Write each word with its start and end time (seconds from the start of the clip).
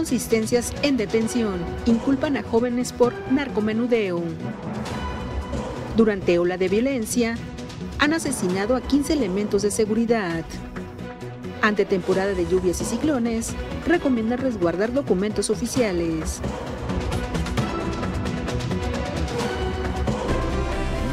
inconsistencias 0.00 0.72
en 0.80 0.96
detención. 0.96 1.60
Inculpan 1.84 2.38
a 2.38 2.42
jóvenes 2.42 2.90
por 2.90 3.12
narcomenudeo. 3.30 4.22
Durante 5.94 6.38
ola 6.38 6.56
de 6.56 6.68
violencia, 6.68 7.36
han 7.98 8.14
asesinado 8.14 8.76
a 8.76 8.80
15 8.80 9.12
elementos 9.12 9.60
de 9.60 9.70
seguridad. 9.70 10.42
Ante 11.60 11.84
temporada 11.84 12.32
de 12.32 12.46
lluvias 12.46 12.80
y 12.80 12.86
ciclones, 12.86 13.54
recomienda 13.86 14.36
resguardar 14.36 14.90
documentos 14.94 15.50
oficiales. 15.50 16.40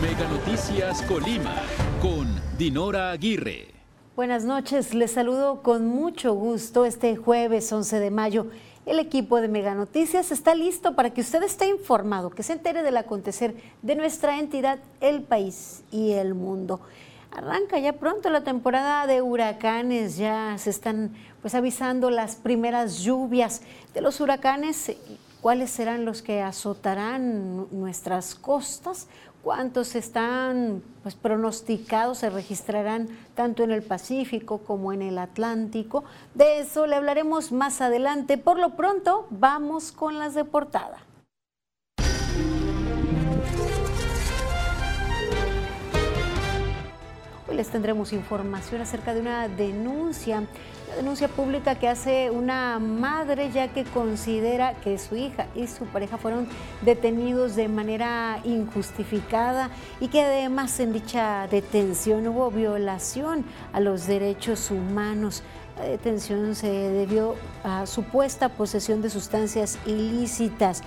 Mega 0.02 0.30
Noticias 0.30 1.02
Colima 1.02 1.56
con 2.02 2.26
Dinora 2.58 3.12
Aguirre. 3.12 3.68
Buenas 4.16 4.46
noches, 4.46 4.96
les 4.96 5.12
saludo 5.12 5.62
con 5.62 5.86
mucho 5.86 6.34
gusto 6.34 6.86
este 6.86 7.18
jueves 7.18 7.72
11 7.72 8.00
de 8.00 8.10
mayo. 8.10 8.48
El 8.88 9.00
equipo 9.00 9.42
de 9.42 9.50
Mega 9.50 9.76
Noticias 9.76 10.32
está 10.32 10.56
listo 10.56 10.96
para 10.96 11.10
que 11.10 11.20
usted 11.20 11.44
esté 11.44 11.68
informado, 11.68 12.30
que 12.30 12.42
se 12.42 12.54
entere 12.54 12.84
del 12.84 12.96
acontecer 12.96 13.54
de 13.82 13.98
nuestra 13.98 14.40
entidad, 14.40 14.80
el 15.02 15.24
país 15.24 15.84
y 15.92 16.14
el 16.14 16.36
mundo. 16.36 16.80
Arranca 17.36 17.80
ya 17.80 17.92
pronto 17.92 18.30
la 18.30 18.46
temporada 18.46 19.06
de 19.06 19.22
huracanes, 19.22 20.16
ya 20.16 20.56
se 20.58 20.70
están 20.70 21.12
pues 21.42 21.54
avisando 21.54 22.10
las 22.10 22.38
primeras 22.38 23.00
lluvias 23.00 23.62
de 23.94 24.00
los 24.00 24.22
huracanes, 24.22 24.96
cuáles 25.42 25.70
serán 25.70 26.06
los 26.06 26.22
que 26.22 26.42
azotarán 26.42 27.68
nuestras 27.78 28.36
costas, 28.36 29.10
cuántos 29.44 29.96
están 29.96 30.82
pues 31.04 31.14
pronosticados, 31.14 32.20
se 32.20 32.30
registrarán 32.30 33.10
tanto 33.38 33.64
en 33.64 33.70
el 33.70 33.84
Pacífico 33.84 34.58
como 34.58 34.92
en 34.92 35.04
el 35.04 35.20
Atlántico. 35.20 36.04
De 36.34 36.60
eso 36.60 36.88
le 36.88 36.96
hablaremos 36.96 37.52
más 37.52 37.82
adelante. 37.82 38.40
Por 38.40 38.58
lo 38.58 38.76
pronto, 38.76 39.28
vamos 39.30 39.92
con 39.92 40.18
las 40.18 40.34
de 40.34 40.44
portada. 40.44 40.98
Hoy 47.48 47.56
les 47.56 47.70
tendremos 47.70 48.12
información 48.12 48.82
acerca 48.82 49.14
de 49.14 49.22
una 49.22 49.48
denuncia, 49.48 50.44
denuncia 50.98 51.28
pública 51.28 51.76
que 51.76 51.88
hace 51.88 52.32
una 52.32 52.80
madre 52.80 53.52
ya 53.52 53.68
que 53.68 53.84
considera 53.84 54.74
que 54.74 54.98
su 54.98 55.16
hija 55.16 55.46
y 55.56 55.68
su 55.68 55.86
pareja 55.86 56.18
fueron 56.18 56.48
detenidos 56.82 57.56
de 57.56 57.68
manera 57.68 58.40
injustificada 58.44 59.70
y 60.00 60.08
que 60.08 60.24
además 60.24 60.80
en 60.80 60.94
dicha 60.94 61.48
detención 61.50 62.28
hubo 62.28 62.50
violación 62.50 63.46
a 63.74 63.80
los 63.80 64.08
derechos 64.08 64.72
humanos. 64.72 65.44
La 65.78 65.86
detención 65.86 66.56
se 66.56 66.68
debió 66.68 67.36
a 67.64 67.86
supuesta 67.86 68.50
posesión 68.50 69.04
de 69.04 69.12
sustancias 69.12 69.78
ilícitas 69.86 70.82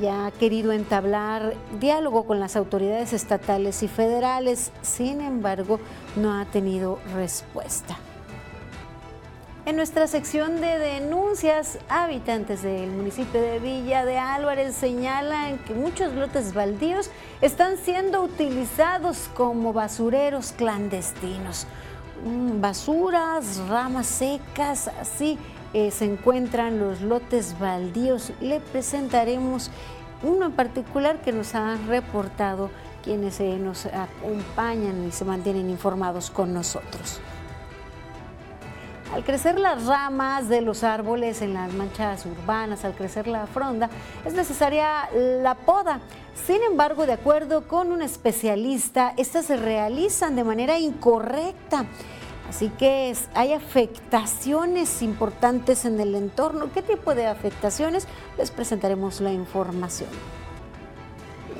y 0.00 0.06
ha 0.06 0.32
querido 0.40 0.72
entablar 0.72 1.54
diálogo 1.78 2.24
con 2.24 2.40
las 2.40 2.56
autoridades 2.56 3.12
estatales 3.12 3.82
y 3.82 3.88
federales, 3.88 4.72
sin 4.80 5.20
embargo, 5.20 5.78
no 6.16 6.40
ha 6.40 6.46
tenido 6.46 6.98
respuesta. 7.14 7.98
En 9.66 9.74
nuestra 9.74 10.06
sección 10.06 10.60
de 10.60 10.78
denuncias, 10.78 11.80
habitantes 11.88 12.62
del 12.62 12.88
municipio 12.88 13.40
de 13.42 13.58
Villa 13.58 14.04
de 14.04 14.16
Álvarez 14.16 14.76
señalan 14.76 15.58
que 15.58 15.74
muchos 15.74 16.12
lotes 16.14 16.54
baldíos 16.54 17.10
están 17.40 17.76
siendo 17.76 18.22
utilizados 18.22 19.28
como 19.34 19.72
basureros 19.72 20.52
clandestinos. 20.52 21.66
Mm, 22.24 22.60
basuras, 22.60 23.58
ramas 23.68 24.06
secas, 24.06 24.86
así 25.00 25.36
eh, 25.74 25.90
se 25.90 26.04
encuentran 26.04 26.78
los 26.78 27.00
lotes 27.00 27.58
baldíos. 27.58 28.30
Le 28.40 28.60
presentaremos 28.60 29.72
uno 30.22 30.46
en 30.46 30.52
particular 30.52 31.20
que 31.22 31.32
nos 31.32 31.56
han 31.56 31.88
reportado 31.88 32.70
quienes 33.02 33.40
eh, 33.40 33.56
nos 33.56 33.86
acompañan 33.86 35.08
y 35.08 35.10
se 35.10 35.24
mantienen 35.24 35.70
informados 35.70 36.30
con 36.30 36.54
nosotros. 36.54 37.20
Al 39.14 39.24
crecer 39.24 39.58
las 39.58 39.86
ramas 39.86 40.48
de 40.48 40.60
los 40.60 40.84
árboles 40.84 41.40
en 41.40 41.54
las 41.54 41.72
manchas 41.72 42.26
urbanas, 42.26 42.84
al 42.84 42.94
crecer 42.94 43.26
la 43.26 43.46
fronda, 43.46 43.88
es 44.24 44.34
necesaria 44.34 45.08
la 45.14 45.54
poda. 45.54 46.00
Sin 46.46 46.62
embargo, 46.62 47.06
de 47.06 47.12
acuerdo 47.12 47.66
con 47.66 47.92
un 47.92 48.02
especialista, 48.02 49.14
estas 49.16 49.46
se 49.46 49.56
realizan 49.56 50.36
de 50.36 50.44
manera 50.44 50.78
incorrecta 50.78 51.86
Así 52.48 52.68
que 52.68 53.14
hay 53.34 53.52
afectaciones 53.52 55.02
importantes 55.02 55.84
en 55.84 55.98
el 55.98 56.14
entorno. 56.14 56.70
¿Qué 56.72 56.82
tipo 56.82 57.14
de 57.14 57.26
afectaciones? 57.26 58.06
Les 58.38 58.50
presentaremos 58.50 59.20
la 59.20 59.32
información. 59.32 60.08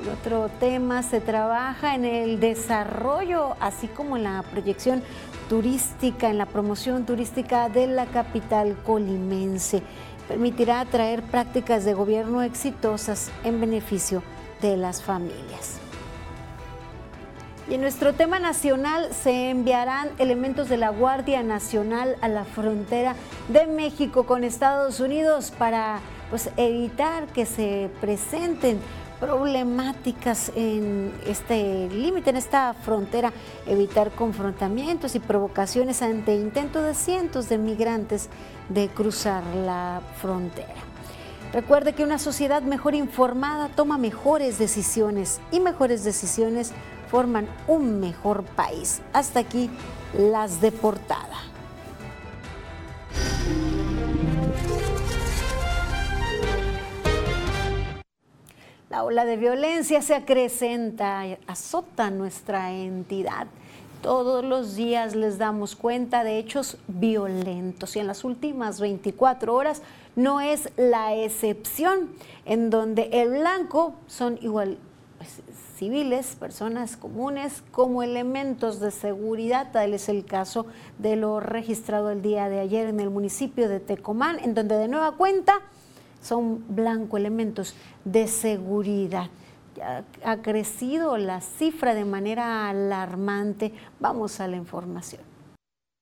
En 0.01 0.09
otro 0.09 0.49
tema 0.59 1.03
se 1.03 1.19
trabaja 1.19 1.95
en 1.95 2.05
el 2.05 2.39
desarrollo, 2.39 3.55
así 3.59 3.87
como 3.87 4.15
en 4.15 4.23
la 4.23 4.43
proyección 4.43 5.03
turística, 5.49 6.29
en 6.29 6.37
la 6.37 6.45
promoción 6.45 7.05
turística 7.05 7.69
de 7.69 7.87
la 7.87 8.05
capital 8.05 8.77
colimense. 8.85 9.81
Permitirá 10.27 10.81
atraer 10.81 11.23
prácticas 11.23 11.85
de 11.85 11.93
gobierno 11.93 12.41
exitosas 12.41 13.31
en 13.43 13.61
beneficio 13.61 14.23
de 14.61 14.77
las 14.77 15.01
familias. 15.01 15.79
Y 17.69 17.73
en 17.73 17.81
nuestro 17.81 18.13
tema 18.13 18.39
nacional 18.39 19.09
se 19.13 19.49
enviarán 19.49 20.09
elementos 20.19 20.69
de 20.69 20.77
la 20.77 20.89
Guardia 20.89 21.43
Nacional 21.43 22.15
a 22.21 22.29
la 22.29 22.45
frontera 22.45 23.15
de 23.49 23.67
México 23.67 24.25
con 24.25 24.45
Estados 24.45 25.01
Unidos 25.01 25.51
para 25.57 25.99
pues, 26.29 26.49
evitar 26.55 27.27
que 27.27 27.45
se 27.45 27.89
presenten 27.99 28.79
problemáticas 29.19 30.51
en 30.55 31.13
este 31.25 31.89
límite, 31.89 32.29
en 32.29 32.37
esta 32.37 32.73
frontera, 32.73 33.33
evitar 33.65 34.11
confrontamientos 34.11 35.15
y 35.15 35.19
provocaciones 35.19 36.01
ante 36.01 36.35
intento 36.35 36.81
de 36.81 36.93
cientos 36.93 37.49
de 37.49 37.57
migrantes 37.57 38.29
de 38.69 38.89
cruzar 38.89 39.43
la 39.55 40.01
frontera. 40.21 40.73
Recuerde 41.53 41.93
que 41.93 42.03
una 42.03 42.19
sociedad 42.19 42.61
mejor 42.61 42.93
informada 42.93 43.69
toma 43.69 43.97
mejores 43.97 44.59
decisiones 44.59 45.39
y 45.51 45.59
mejores 45.59 46.03
decisiones 46.03 46.73
forman 47.09 47.47
un 47.67 47.99
mejor 47.99 48.43
país. 48.43 49.01
Hasta 49.13 49.39
aquí 49.39 49.69
las 50.13 50.59
de 50.59 50.71
portada. 50.71 51.37
La 58.97 59.03
ola 59.03 59.25
de 59.25 59.37
violencia 59.37 60.01
se 60.01 60.15
acrecenta, 60.15 61.21
azota 61.45 62.09
nuestra 62.09 62.71
entidad. 62.73 63.45
Todos 64.01 64.43
los 64.43 64.75
días 64.75 65.15
les 65.15 65.37
damos 65.37 65.75
cuenta 65.75 66.23
de 66.23 66.39
hechos 66.39 66.77
violentos 66.87 67.95
y 67.95 67.99
en 67.99 68.07
las 68.07 68.23
últimas 68.23 68.81
24 68.81 69.53
horas 69.53 69.83
no 70.15 70.41
es 70.41 70.71
la 70.77 71.13
excepción, 71.13 72.09
en 72.45 72.71
donde 72.71 73.09
el 73.11 73.33
blanco 73.33 73.93
son 74.07 74.39
igual 74.41 74.79
pues, 75.19 75.41
civiles, 75.77 76.35
personas 76.35 76.97
comunes, 76.97 77.61
como 77.69 78.01
elementos 78.01 78.79
de 78.79 78.89
seguridad. 78.89 79.69
Tal 79.71 79.93
es 79.93 80.09
el 80.09 80.25
caso 80.25 80.65
de 80.97 81.17
lo 81.17 81.39
registrado 81.39 82.09
el 82.09 82.23
día 82.23 82.49
de 82.49 82.61
ayer 82.61 82.87
en 82.87 82.99
el 82.99 83.11
municipio 83.11 83.69
de 83.69 83.79
Tecomán, 83.79 84.39
en 84.39 84.55
donde 84.55 84.75
de 84.75 84.87
nueva 84.87 85.11
cuenta 85.11 85.61
son 86.21 86.63
blanco 86.69 87.17
elementos 87.17 87.75
de 88.05 88.27
seguridad. 88.27 89.29
Ha 90.23 90.37
crecido 90.37 91.17
la 91.17 91.41
cifra 91.41 91.93
de 91.93 92.05
manera 92.05 92.69
alarmante. 92.69 93.73
Vamos 93.99 94.39
a 94.39 94.47
la 94.47 94.55
información. 94.55 95.21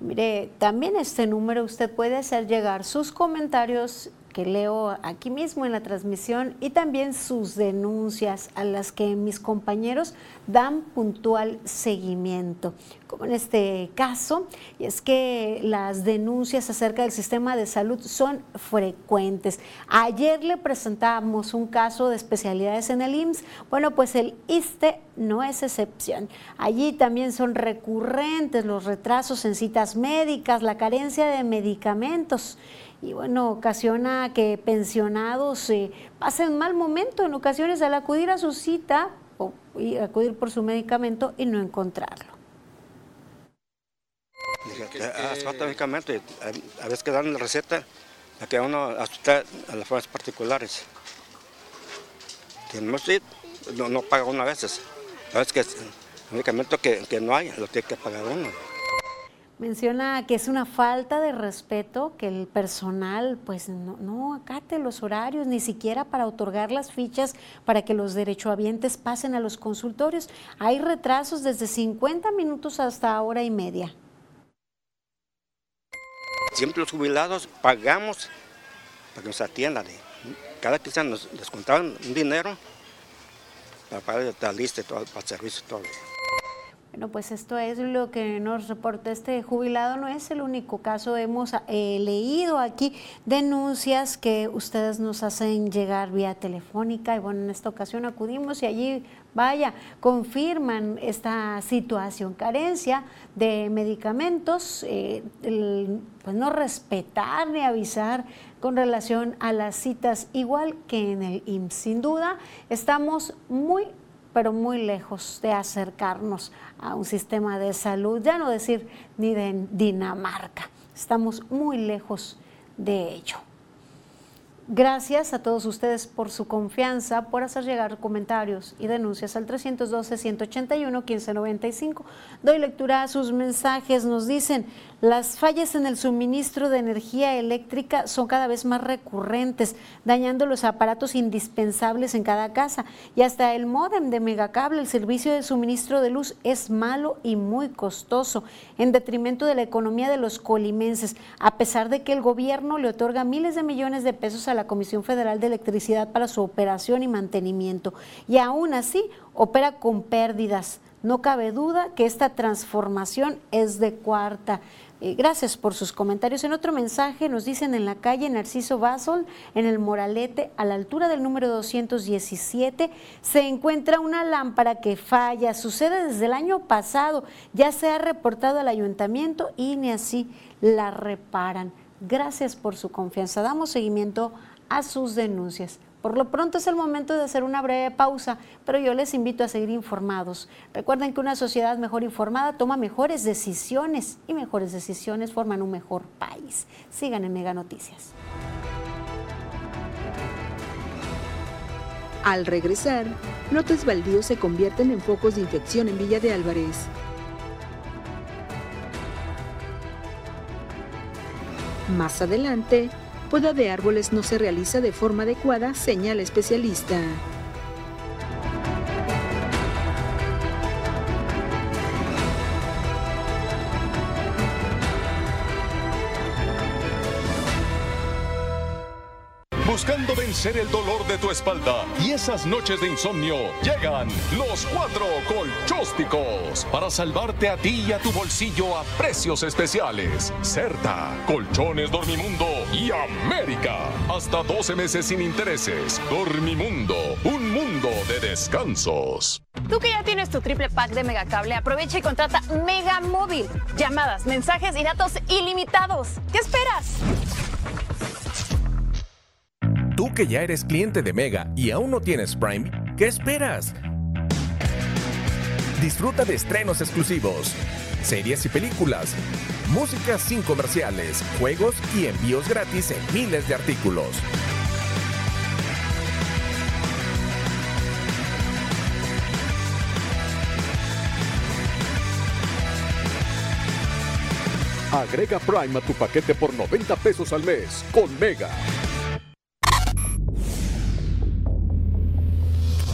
Mire, 0.00 0.50
también 0.58 0.96
este 0.96 1.26
número 1.26 1.64
usted 1.64 1.90
puede 1.90 2.16
hacer 2.16 2.46
llegar 2.46 2.84
sus 2.84 3.10
comentarios 3.10 4.10
que 4.34 4.44
leo 4.44 4.98
aquí 5.02 5.30
mismo 5.30 5.64
en 5.64 5.72
la 5.72 5.82
transmisión 5.82 6.56
y 6.60 6.70
también 6.70 7.14
sus 7.14 7.54
denuncias 7.54 8.50
a 8.54 8.64
las 8.64 8.92
que 8.92 9.14
mis 9.14 9.40
compañeros 9.40 10.14
dan 10.46 10.82
puntual 10.82 11.58
seguimiento, 11.64 12.74
como 13.06 13.24
en 13.24 13.32
este 13.32 13.90
caso, 13.94 14.48
y 14.78 14.84
es 14.84 15.00
que 15.00 15.60
las 15.62 16.04
denuncias 16.04 16.68
acerca 16.68 17.02
del 17.02 17.12
sistema 17.12 17.56
de 17.56 17.66
salud 17.66 18.00
son 18.00 18.42
frecuentes. 18.56 19.60
Ayer 19.88 20.42
le 20.42 20.56
presentamos 20.56 21.54
un 21.54 21.68
caso 21.68 22.08
de 22.08 22.16
especialidades 22.16 22.90
en 22.90 23.00
el 23.00 23.14
IMSS, 23.14 23.44
bueno, 23.70 23.92
pues 23.92 24.16
el 24.16 24.34
ISTE 24.48 25.00
no 25.16 25.44
es 25.44 25.62
excepción. 25.62 26.28
Allí 26.58 26.92
también 26.92 27.32
son 27.32 27.54
recurrentes 27.54 28.64
los 28.64 28.84
retrasos 28.84 29.44
en 29.44 29.54
citas 29.54 29.94
médicas, 29.94 30.62
la 30.62 30.76
carencia 30.76 31.26
de 31.26 31.44
medicamentos 31.44 32.58
y 33.04 33.12
bueno, 33.12 33.50
ocasiona 33.50 34.32
que 34.32 34.56
pensionados 34.56 35.68
eh, 35.68 35.92
pasen 36.18 36.56
mal 36.56 36.72
momento 36.72 37.26
en 37.26 37.34
ocasiones 37.34 37.82
al 37.82 37.92
acudir 37.92 38.30
a 38.30 38.38
su 38.38 38.52
cita 38.52 39.10
o 39.36 39.52
y 39.76 39.98
acudir 39.98 40.34
por 40.34 40.50
su 40.50 40.62
medicamento 40.62 41.34
y 41.36 41.44
no 41.44 41.60
encontrarlo. 41.60 42.32
Hace 45.30 45.42
falta 45.42 45.66
medicamento 45.66 46.14
y 46.14 46.22
a 46.80 46.84
veces 46.84 47.02
que 47.02 47.10
dan 47.10 47.30
la 47.30 47.38
receta 47.38 47.84
a 48.40 48.46
que 48.46 48.58
uno 48.58 48.86
asustar 48.86 49.44
a 49.68 49.76
las 49.76 49.86
formas 49.86 50.06
particulares. 50.06 50.84
no, 53.74 53.88
no 53.90 54.00
paga 54.00 54.24
uno 54.24 54.42
a 54.42 54.46
veces. 54.46 54.80
A 55.34 55.40
veces 55.40 55.52
que 55.52 55.60
el 55.60 55.90
medicamento 56.30 56.78
que, 56.78 57.04
que 57.08 57.20
no 57.20 57.36
hay 57.36 57.52
lo 57.58 57.66
tiene 57.66 57.86
que 57.86 57.96
pagar 57.96 58.24
uno. 58.24 58.73
Menciona 59.58 60.26
que 60.26 60.34
es 60.34 60.48
una 60.48 60.66
falta 60.66 61.20
de 61.20 61.30
respeto 61.30 62.14
que 62.18 62.26
el 62.26 62.48
personal 62.48 63.38
pues 63.46 63.68
no, 63.68 64.34
acate 64.34 64.80
los 64.80 65.04
horarios, 65.04 65.46
ni 65.46 65.60
siquiera 65.60 66.04
para 66.04 66.26
otorgar 66.26 66.72
las 66.72 66.90
fichas 66.90 67.34
para 67.64 67.82
que 67.82 67.94
los 67.94 68.14
derechohabientes 68.14 68.96
pasen 68.96 69.36
a 69.36 69.40
los 69.40 69.56
consultorios. 69.56 70.28
Hay 70.58 70.80
retrasos 70.80 71.44
desde 71.44 71.68
50 71.68 72.32
minutos 72.32 72.80
hasta 72.80 73.20
hora 73.22 73.44
y 73.44 73.50
media. 73.50 73.94
Siempre 76.54 76.80
los 76.80 76.90
jubilados 76.90 77.46
pagamos 77.62 78.28
para 79.10 79.22
que 79.22 79.28
nos 79.28 79.40
atiendan. 79.40 79.86
Cada 80.60 80.80
quince 80.80 81.04
nos 81.04 81.30
descontaban 81.30 81.96
un 82.04 82.14
dinero 82.14 82.56
para 83.88 84.00
pagar 84.00 84.34
la 84.40 84.52
lista 84.52 84.80
y 84.80 84.84
todo, 84.84 85.04
para 85.04 85.24
servicio 85.24 85.62
todo. 85.68 85.82
Bueno, 86.94 87.08
pues 87.08 87.32
esto 87.32 87.58
es 87.58 87.80
lo 87.80 88.12
que 88.12 88.38
nos 88.38 88.68
reporta 88.68 89.10
este 89.10 89.42
jubilado. 89.42 89.96
No 89.96 90.06
es 90.06 90.30
el 90.30 90.40
único 90.40 90.78
caso. 90.78 91.16
Hemos 91.16 91.52
eh, 91.66 91.98
leído 91.98 92.60
aquí 92.60 92.92
denuncias 93.26 94.16
que 94.16 94.46
ustedes 94.46 95.00
nos 95.00 95.24
hacen 95.24 95.72
llegar 95.72 96.12
vía 96.12 96.36
telefónica 96.36 97.16
y 97.16 97.18
bueno, 97.18 97.42
en 97.42 97.50
esta 97.50 97.68
ocasión 97.68 98.04
acudimos 98.04 98.62
y 98.62 98.66
allí, 98.66 99.04
vaya, 99.34 99.74
confirman 99.98 101.00
esta 101.02 101.60
situación. 101.62 102.32
Carencia 102.32 103.02
de 103.34 103.70
medicamentos, 103.70 104.86
eh, 104.88 105.24
pues 105.42 106.36
no 106.36 106.50
respetar 106.50 107.50
ni 107.50 107.62
avisar 107.62 108.24
con 108.60 108.76
relación 108.76 109.34
a 109.40 109.52
las 109.52 109.74
citas, 109.74 110.28
igual 110.32 110.76
que 110.86 111.10
en 111.10 111.24
el 111.24 111.42
IMSS. 111.44 111.74
Sin 111.74 112.02
duda, 112.02 112.38
estamos 112.70 113.34
muy 113.48 113.88
pero 114.34 114.52
muy 114.52 114.84
lejos 114.84 115.38
de 115.40 115.52
acercarnos 115.52 116.52
a 116.78 116.94
un 116.94 117.06
sistema 117.06 117.58
de 117.58 117.72
salud, 117.72 118.20
ya 118.20 118.36
no 118.36 118.50
decir 118.50 118.86
ni 119.16 119.32
de 119.32 119.66
Dinamarca. 119.70 120.68
Estamos 120.94 121.50
muy 121.50 121.78
lejos 121.78 122.36
de 122.76 123.14
ello. 123.14 123.38
Gracias 124.66 125.34
a 125.34 125.42
todos 125.42 125.66
ustedes 125.66 126.06
por 126.06 126.30
su 126.30 126.48
confianza, 126.48 127.26
por 127.26 127.42
hacer 127.42 127.64
llegar 127.64 127.98
comentarios 127.98 128.74
y 128.78 128.86
denuncias 128.86 129.36
al 129.36 129.46
312-181-1595. 129.46 132.02
Doy 132.42 132.58
lectura 132.58 133.02
a 133.02 133.08
sus 133.08 133.30
mensajes. 133.30 134.06
Nos 134.06 134.26
dicen, 134.26 134.64
las 135.00 135.38
fallas 135.38 135.74
en 135.74 135.86
el 135.86 135.96
suministro 135.96 136.70
de 136.70 136.78
energía 136.78 137.34
eléctrica 137.34 138.06
son 138.06 138.26
cada 138.26 138.46
vez 138.46 138.64
más 138.64 138.82
recurrentes, 138.82 139.76
dañando 140.04 140.46
los 140.46 140.64
aparatos 140.64 141.14
indispensables 141.14 142.14
en 142.14 142.22
cada 142.22 142.52
casa. 142.52 142.84
Y 143.14 143.22
hasta 143.22 143.54
el 143.54 143.66
módem 143.66 144.10
de 144.10 144.20
megacable, 144.20 144.80
el 144.80 144.86
servicio 144.86 145.32
de 145.32 145.42
suministro 145.42 146.00
de 146.00 146.10
luz, 146.10 146.36
es 146.42 146.70
malo 146.70 147.18
y 147.22 147.36
muy 147.36 147.68
costoso, 147.68 148.44
en 148.78 148.92
detrimento 148.92 149.44
de 149.46 149.54
la 149.54 149.62
economía 149.62 150.08
de 150.08 150.16
los 150.16 150.38
colimenses, 150.38 151.16
a 151.38 151.58
pesar 151.58 151.90
de 151.90 152.02
que 152.02 152.12
el 152.12 152.22
gobierno 152.22 152.78
le 152.78 152.88
otorga 152.88 153.24
miles 153.24 153.54
de 153.54 153.62
millones 153.62 154.04
de 154.04 154.14
pesos 154.14 154.48
a 154.48 154.54
la 154.54 154.66
Comisión 154.66 155.04
Federal 155.04 155.38
de 155.40 155.48
Electricidad 155.48 156.12
para 156.12 156.28
su 156.28 156.42
operación 156.42 157.02
y 157.02 157.08
mantenimiento. 157.08 157.92
Y 158.26 158.38
aún 158.38 158.72
así 158.74 159.04
opera 159.34 159.72
con 159.72 160.02
pérdidas. 160.02 160.80
No 161.04 161.20
cabe 161.20 161.52
duda 161.52 161.90
que 161.94 162.06
esta 162.06 162.30
transformación 162.30 163.38
es 163.50 163.78
de 163.78 163.92
cuarta. 163.92 164.62
Eh, 165.06 165.16
gracias 165.16 165.58
por 165.58 165.74
sus 165.74 165.92
comentarios. 165.92 166.44
En 166.44 166.54
otro 166.54 166.72
mensaje 166.72 167.28
nos 167.28 167.44
dicen 167.44 167.74
en 167.74 167.84
la 167.84 167.94
calle 167.94 168.30
Narciso 168.30 168.78
Basol, 168.78 169.26
en 169.54 169.66
el 169.66 169.78
Moralete, 169.78 170.50
a 170.56 170.64
la 170.64 170.76
altura 170.76 171.08
del 171.08 171.22
número 171.22 171.46
217, 171.50 172.90
se 173.20 173.40
encuentra 173.40 174.00
una 174.00 174.24
lámpara 174.24 174.76
que 174.76 174.96
falla. 174.96 175.52
Sucede 175.52 176.06
desde 176.06 176.24
el 176.24 176.32
año 176.32 176.60
pasado. 176.60 177.24
Ya 177.52 177.70
se 177.70 177.90
ha 177.90 177.98
reportado 177.98 178.60
al 178.60 178.66
ayuntamiento 178.66 179.50
y 179.58 179.76
ni 179.76 179.90
así 179.90 180.26
la 180.62 180.90
reparan. 180.90 181.70
Gracias 182.00 182.56
por 182.56 182.74
su 182.74 182.88
confianza. 182.88 183.42
Damos 183.42 183.68
seguimiento 183.68 184.32
a 184.70 184.82
sus 184.82 185.14
denuncias. 185.14 185.80
Por 186.04 186.18
lo 186.18 186.30
pronto 186.30 186.58
es 186.58 186.66
el 186.66 186.76
momento 186.76 187.16
de 187.16 187.24
hacer 187.24 187.44
una 187.44 187.62
breve 187.62 187.90
pausa, 187.90 188.36
pero 188.66 188.78
yo 188.78 188.92
les 188.92 189.14
invito 189.14 189.42
a 189.42 189.48
seguir 189.48 189.70
informados. 189.70 190.50
Recuerden 190.74 191.14
que 191.14 191.20
una 191.20 191.34
sociedad 191.34 191.78
mejor 191.78 192.02
informada 192.02 192.58
toma 192.58 192.76
mejores 192.76 193.24
decisiones 193.24 194.18
y 194.26 194.34
mejores 194.34 194.70
decisiones 194.72 195.32
forman 195.32 195.62
un 195.62 195.70
mejor 195.70 196.02
país. 196.18 196.66
Sigan 196.90 197.24
en 197.24 197.32
Mega 197.32 197.54
Noticias. 197.54 198.12
Al 202.22 202.44
regresar, 202.44 203.06
lotes 203.50 203.86
baldíos 203.86 204.26
se 204.26 204.36
convierten 204.36 204.90
en 204.90 205.00
focos 205.00 205.36
de 205.36 205.40
infección 205.40 205.88
en 205.88 205.96
Villa 205.96 206.20
de 206.20 206.34
Álvarez. 206.34 206.84
Más 211.96 212.20
adelante, 212.20 212.90
poda 213.34 213.52
de 213.52 213.68
árboles 213.68 214.12
no 214.12 214.22
se 214.22 214.38
realiza 214.38 214.80
de 214.80 214.92
forma 214.92 215.24
adecuada, 215.24 215.74
señala 215.74 216.22
especialista. 216.22 217.00
El 230.46 230.70
dolor 230.70 231.06
de 231.06 231.16
tu 231.16 231.30
espalda 231.30 231.86
y 231.98 232.10
esas 232.10 232.44
noches 232.44 232.78
de 232.78 232.88
insomnio, 232.88 233.36
llegan 233.62 234.08
los 234.36 234.66
cuatro 234.66 235.06
colchósticos 235.26 236.66
para 236.70 236.90
salvarte 236.90 237.48
a 237.48 237.56
ti 237.56 237.86
y 237.88 237.92
a 237.92 237.98
tu 237.98 238.12
bolsillo 238.12 238.76
a 238.76 238.82
precios 238.98 239.42
especiales. 239.42 240.34
Certa, 240.42 241.16
Colchones 241.26 241.90
Dormimundo 241.90 242.46
y 242.74 242.90
América. 242.90 243.88
Hasta 244.14 244.42
12 244.42 244.76
meses 244.76 245.06
sin 245.06 245.22
intereses. 245.22 245.98
Dormimundo, 246.10 247.16
un 247.24 247.50
mundo 247.50 247.88
de 248.08 248.20
descansos. 248.20 249.42
Tú 249.70 249.78
que 249.78 249.88
ya 249.88 250.02
tienes 250.04 250.28
tu 250.28 250.42
triple 250.42 250.68
pack 250.68 250.90
de 250.90 251.04
Megacable, 251.04 251.54
aprovecha 251.54 251.98
y 251.98 252.02
contrata 252.02 252.42
Mega 252.66 253.00
Móvil. 253.00 253.46
Llamadas, 253.78 254.26
mensajes 254.26 254.76
y 254.76 254.84
datos 254.84 255.12
ilimitados. 255.28 256.08
¿Qué 256.32 256.38
esperas? 256.38 256.98
Que 260.14 260.28
ya 260.28 260.42
eres 260.42 260.64
cliente 260.64 261.02
de 261.02 261.12
Mega 261.12 261.50
y 261.56 261.72
aún 261.72 261.90
no 261.90 262.00
tienes 262.00 262.36
Prime, 262.36 262.70
¿qué 262.96 263.08
esperas? 263.08 263.74
Disfruta 265.82 266.24
de 266.24 266.36
estrenos 266.36 266.80
exclusivos, 266.80 267.52
series 268.00 268.46
y 268.46 268.48
películas, 268.48 269.12
música 269.70 270.16
sin 270.18 270.42
comerciales, 270.42 271.24
juegos 271.40 271.74
y 271.96 272.06
envíos 272.06 272.48
gratis 272.48 272.92
en 272.92 273.12
miles 273.12 273.48
de 273.48 273.56
artículos. 273.56 274.06
Agrega 284.92 285.40
Prime 285.40 285.76
a 285.76 285.82
tu 285.82 285.92
paquete 285.94 286.36
por 286.36 286.54
90 286.54 286.94
pesos 286.96 287.32
al 287.32 287.42
mes 287.42 287.84
con 287.90 288.16
Mega. 288.20 288.48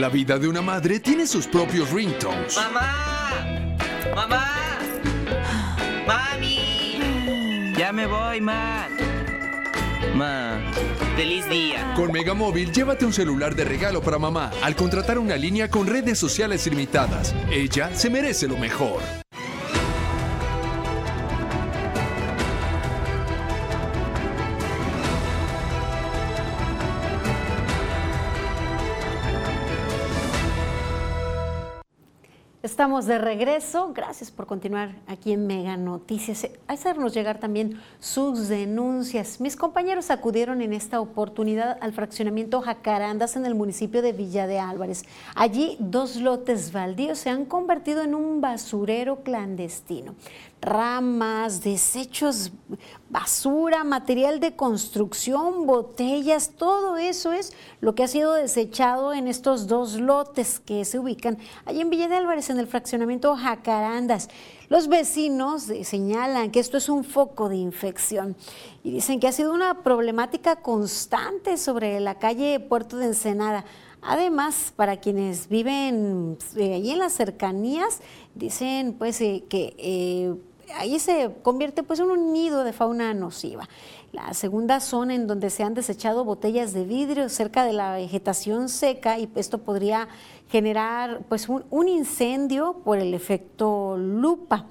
La 0.00 0.08
vida 0.08 0.38
de 0.38 0.48
una 0.48 0.62
madre 0.62 0.98
tiene 0.98 1.26
sus 1.26 1.46
propios 1.46 1.90
ringtones. 1.90 2.56
¡Mamá! 2.56 3.76
¡Mamá! 4.16 4.78
¡Mami! 6.06 7.74
Ya 7.76 7.92
me 7.92 8.06
voy, 8.06 8.40
ma. 8.40 8.88
Ma, 10.14 10.58
feliz 11.16 11.46
día. 11.50 11.92
Con 11.96 12.12
Megamóvil, 12.12 12.72
llévate 12.72 13.04
un 13.04 13.12
celular 13.12 13.54
de 13.54 13.66
regalo 13.66 14.00
para 14.00 14.18
mamá 14.18 14.50
al 14.62 14.74
contratar 14.74 15.18
una 15.18 15.36
línea 15.36 15.68
con 15.68 15.86
redes 15.86 16.18
sociales 16.18 16.66
ilimitadas. 16.66 17.34
Ella 17.50 17.94
se 17.94 18.08
merece 18.08 18.48
lo 18.48 18.56
mejor. 18.56 19.19
Estamos 32.80 33.04
de 33.04 33.18
regreso. 33.18 33.92
Gracias 33.92 34.30
por 34.30 34.46
continuar 34.46 34.94
aquí 35.06 35.32
en 35.32 35.46
Mega 35.46 35.76
Noticias. 35.76 36.48
Hacernos 36.66 37.12
llegar 37.12 37.38
también 37.38 37.78
sus 37.98 38.48
denuncias. 38.48 39.38
Mis 39.38 39.54
compañeros 39.54 40.10
acudieron 40.10 40.62
en 40.62 40.72
esta 40.72 40.98
oportunidad 40.98 41.76
al 41.82 41.92
fraccionamiento 41.92 42.62
Jacarandas 42.62 43.36
en 43.36 43.44
el 43.44 43.54
municipio 43.54 44.00
de 44.00 44.12
Villa 44.12 44.46
de 44.46 44.60
Álvarez. 44.60 45.04
Allí 45.34 45.76
dos 45.78 46.16
lotes 46.16 46.72
baldíos 46.72 47.18
se 47.18 47.28
han 47.28 47.44
convertido 47.44 48.00
en 48.00 48.14
un 48.14 48.40
basurero 48.40 49.16
clandestino. 49.24 50.14
Ramas, 50.62 51.62
desechos, 51.62 52.52
basura, 53.08 53.82
material 53.82 54.40
de 54.40 54.54
construcción, 54.54 55.66
botellas, 55.66 56.52
todo 56.56 56.96
eso 56.96 57.32
es 57.32 57.52
lo 57.80 57.94
que 57.94 58.04
ha 58.04 58.08
sido 58.08 58.34
desechado 58.34 59.12
en 59.12 59.26
estos 59.26 59.66
dos 59.66 59.94
lotes 59.94 60.60
que 60.60 60.84
se 60.84 60.98
ubican 60.98 61.38
allí 61.64 61.80
en 61.80 61.90
Villa 61.90 62.08
de 62.08 62.16
Álvarez, 62.16 62.50
en 62.50 62.58
el 62.58 62.66
fraccionamiento 62.66 63.34
Jacarandas. 63.36 64.28
Los 64.68 64.86
vecinos 64.86 65.64
señalan 65.82 66.50
que 66.50 66.60
esto 66.60 66.76
es 66.76 66.88
un 66.88 67.02
foco 67.02 67.48
de 67.48 67.56
infección 67.56 68.36
y 68.84 68.92
dicen 68.92 69.18
que 69.18 69.26
ha 69.26 69.32
sido 69.32 69.52
una 69.52 69.82
problemática 69.82 70.56
constante 70.56 71.56
sobre 71.56 71.98
la 72.00 72.18
calle 72.18 72.60
Puerto 72.60 72.96
de 72.96 73.06
Ensenada. 73.06 73.64
Además, 74.02 74.72
para 74.74 74.98
quienes 74.98 75.48
viven 75.48 76.38
eh, 76.56 76.74
allí 76.74 76.92
en 76.92 76.98
las 77.00 77.12
cercanías, 77.12 78.00
dicen 78.34 78.94
pues 78.98 79.20
eh, 79.20 79.44
que 79.48 79.74
eh, 79.78 80.34
ahí 80.76 80.98
se 80.98 81.32
convierte 81.42 81.82
pues 81.82 82.00
en 82.00 82.10
un 82.10 82.32
nido 82.32 82.64
de 82.64 82.72
fauna 82.72 83.14
nociva. 83.14 83.68
La 84.12 84.34
segunda 84.34 84.80
zona 84.80 85.14
en 85.14 85.26
donde 85.26 85.50
se 85.50 85.62
han 85.62 85.74
desechado 85.74 86.24
botellas 86.24 86.72
de 86.72 86.84
vidrio 86.84 87.28
cerca 87.28 87.64
de 87.64 87.72
la 87.72 87.92
vegetación 87.94 88.68
seca 88.68 89.18
y 89.18 89.30
esto 89.36 89.58
podría 89.58 90.08
generar 90.48 91.20
pues 91.28 91.48
un, 91.48 91.88
incendio 91.88 92.80
por 92.84 92.98
el 92.98 93.14
efecto 93.14 93.96
lupa. 93.96 94.66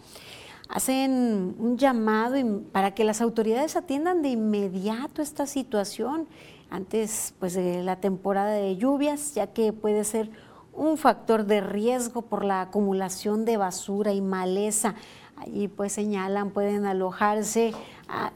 Hacen 0.68 1.56
un 1.58 1.78
llamado 1.78 2.36
para 2.72 2.94
que 2.94 3.04
las 3.04 3.22
autoridades 3.22 3.76
atiendan 3.76 4.22
de 4.22 4.30
inmediato 4.30 5.22
esta 5.22 5.48
situación 5.48 6.28
antes 6.70 7.34
pues 7.40 7.54
de 7.54 7.82
la 7.84 7.96
temporada 7.96 8.52
de 8.52 8.76
lluvias, 8.76 9.34
ya 9.34 9.48
que 9.48 9.74
puede 9.74 10.04
ser 10.04 10.30
un 10.74 10.98
factor 10.98 11.46
de 11.46 11.62
riesgo 11.62 12.22
por 12.22 12.46
la 12.46 12.62
acumulación 12.62 13.46
de 13.46 13.58
basura 13.58 14.14
y 14.14 14.22
maleza. 14.22 14.96
Allí 15.40 15.68
pues 15.68 15.94
señalan, 15.94 16.52
pueden 16.52 16.86
alojarse 16.86 17.74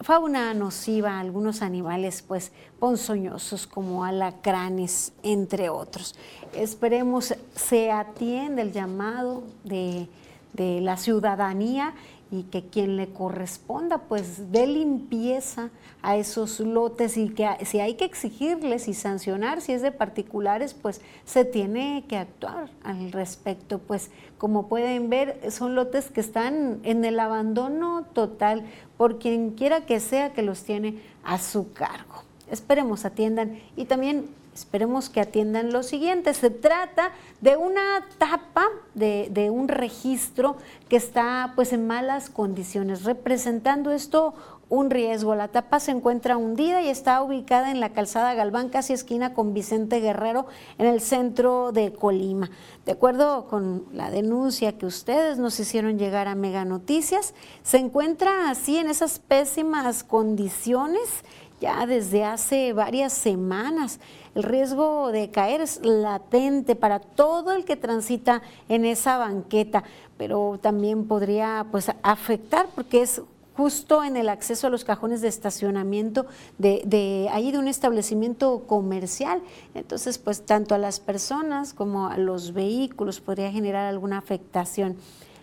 fauna 0.01 0.53
nociva, 0.53 1.19
algunos 1.19 1.61
animales 1.61 2.21
pues 2.21 2.51
ponzoñosos 2.79 3.65
como 3.67 4.05
alacranes, 4.05 5.13
entre 5.23 5.69
otros. 5.69 6.15
Esperemos 6.53 7.33
se 7.55 7.91
atienda 7.91 8.61
el 8.61 8.71
llamado 8.71 9.43
de, 9.63 10.07
de 10.53 10.81
la 10.81 10.97
ciudadanía 10.97 11.93
y 12.33 12.43
que 12.43 12.63
quien 12.63 12.97
le 12.97 13.09
corresponda 13.09 13.99
pues 13.99 14.51
dé 14.51 14.65
limpieza 14.65 15.69
a 16.01 16.17
esos 16.17 16.59
lotes 16.59 17.15
y 17.15 17.29
que 17.29 17.47
si 17.63 17.79
hay 17.79 17.93
que 17.93 18.05
exigirles 18.05 18.87
y 18.87 18.95
sancionar 18.95 19.61
si 19.61 19.71
es 19.71 19.83
de 19.83 19.91
particulares 19.91 20.73
pues 20.73 20.99
se 21.25 21.45
tiene 21.45 22.05
que 22.07 22.17
actuar 22.17 22.71
al 22.83 23.11
respecto. 23.11 23.77
Pues 23.77 24.09
como 24.39 24.67
pueden 24.67 25.11
ver 25.11 25.51
son 25.51 25.75
lotes 25.75 26.09
que 26.09 26.21
están 26.21 26.79
en 26.81 27.05
el 27.05 27.19
abandono 27.19 28.03
total 28.13 28.65
por 28.97 29.19
quien 29.19 29.51
quiera 29.51 29.85
que 29.85 29.99
sea 29.99 30.33
que 30.33 30.41
los 30.41 30.63
tiene 30.63 30.99
a 31.23 31.37
su 31.37 31.71
cargo. 31.71 32.23
Esperemos 32.49 33.05
atiendan. 33.05 33.59
Y 33.75 33.85
también 33.85 34.25
esperemos 34.53 35.09
que 35.09 35.21
atiendan 35.21 35.71
lo 35.71 35.83
siguiente. 35.83 36.33
Se 36.33 36.49
trata 36.49 37.11
de 37.41 37.57
una 37.57 38.05
tapa 38.17 38.65
de, 38.93 39.49
un 39.51 39.67
registro 39.67 40.57
que 40.89 40.95
está 40.95 41.53
pues 41.55 41.73
en 41.73 41.87
malas 41.87 42.29
condiciones, 42.29 43.03
representando 43.03 43.91
esto 43.91 44.33
un 44.69 44.89
riesgo. 44.89 45.35
La 45.35 45.49
tapa 45.49 45.79
se 45.79 45.91
encuentra 45.91 46.37
hundida 46.37 46.81
y 46.81 46.89
está 46.89 47.21
ubicada 47.21 47.69
en 47.69 47.79
la 47.79 47.89
calzada 47.89 48.33
Galván, 48.33 48.69
casi 48.69 48.93
esquina 48.93 49.33
con 49.33 49.53
Vicente 49.53 49.99
Guerrero, 49.99 50.47
en 50.77 50.87
el 50.87 51.01
centro 51.01 51.71
de 51.71 51.93
Colima. 51.93 52.49
De 52.85 52.93
acuerdo 52.93 53.47
con 53.47 53.85
la 53.93 54.09
denuncia 54.09 54.77
que 54.77 54.85
ustedes 54.85 55.37
nos 55.37 55.59
hicieron 55.59 55.99
llegar 55.99 56.27
a 56.27 56.35
Mega 56.35 56.65
Noticias, 56.65 57.33
se 57.61 57.77
encuentra 57.77 58.49
así 58.49 58.77
en 58.77 58.89
esas 58.89 59.19
pésimas 59.19 60.03
condiciones 60.03 61.23
ya 61.63 61.85
desde 61.85 62.25
hace 62.25 62.73
varias 62.73 63.13
semanas. 63.13 64.01
El 64.35 64.43
riesgo 64.43 65.11
de 65.11 65.29
caer 65.29 65.61
es 65.61 65.79
latente 65.83 66.75
para 66.75 66.99
todo 66.99 67.51
el 67.51 67.65
que 67.65 67.75
transita 67.75 68.41
en 68.67 68.83
esa 68.83 69.17
banqueta, 69.17 69.83
pero 70.17 70.57
también 70.59 71.07
podría 71.07 71.67
pues, 71.69 71.91
afectar 72.01 72.67
porque 72.73 73.03
es 73.03 73.21
justo 73.55 74.03
en 74.03 74.17
el 74.17 74.29
acceso 74.29 74.65
a 74.65 74.69
los 74.71 74.83
cajones 74.83 75.21
de 75.21 75.27
estacionamiento 75.27 76.25
de, 76.57 76.81
de 76.85 77.29
ahí 77.31 77.51
de 77.51 77.59
un 77.59 77.67
establecimiento 77.67 78.63
comercial. 78.65 79.43
Entonces, 79.75 80.17
pues 80.17 80.43
tanto 80.43 80.73
a 80.73 80.79
las 80.79 80.99
personas 80.99 81.75
como 81.75 82.07
a 82.07 82.17
los 82.17 82.53
vehículos 82.53 83.21
podría 83.21 83.51
generar 83.51 83.85
alguna 83.85 84.17
afectación. 84.17 84.97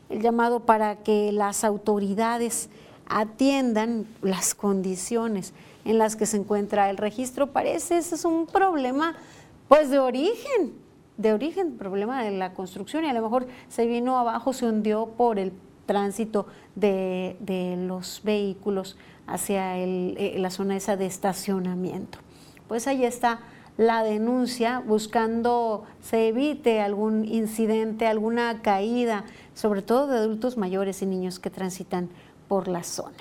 El 0.09 0.21
llamado 0.21 0.67
para 0.67 0.97
que 0.97 1.31
las 1.31 1.63
autoridades 1.63 2.69
atiendan 3.07 4.07
las 4.23 4.57
condiciones 4.57 5.53
en 5.85 5.99
las 5.99 6.17
que 6.17 6.27
se 6.27 6.37
encuentra 6.37 6.91
el 6.91 6.97
registro. 6.97 7.49
Parece 7.49 7.99
ese 7.99 8.15
es 8.15 8.25
un 8.25 8.47
problema 8.47 9.15
pues 9.69 9.91
de 9.91 9.99
origen, 9.99 10.73
de 11.17 11.33
origen, 11.33 11.77
problema 11.77 12.25
de 12.25 12.33
la 12.33 12.55
construcción 12.55 13.05
y 13.05 13.09
a 13.09 13.13
lo 13.13 13.23
mejor 13.23 13.47
se 13.69 13.87
vino 13.87 14.19
abajo, 14.19 14.53
se 14.53 14.67
hundió 14.67 15.07
por 15.17 15.39
el 15.39 15.53
tránsito 15.87 16.47
de, 16.75 17.37
los 17.87 18.21
vehículos 18.25 18.97
hacia 19.27 19.79
eh, 19.79 20.35
la 20.39 20.51
zona 20.51 20.77
esa 20.77 20.97
de 20.97 21.07
estacionamiento. 21.07 22.19
Pues 22.69 22.87
ahí 22.87 23.05
está 23.05 23.41
la 23.77 24.03
denuncia 24.03 24.83
buscando 24.87 25.85
se 26.03 26.29
evite 26.29 26.81
algún 26.81 27.25
incidente, 27.25 28.07
alguna 28.07 28.61
caída, 28.61 29.25
sobre 29.55 29.83
todo 29.83 30.07
de 30.07 30.19
adultos 30.19 30.57
mayores 30.57 31.01
y 31.01 31.07
niños 31.07 31.39
que 31.39 31.49
transitan 31.49 32.11
por 32.47 32.69
la 32.69 32.83
zona. 32.83 33.17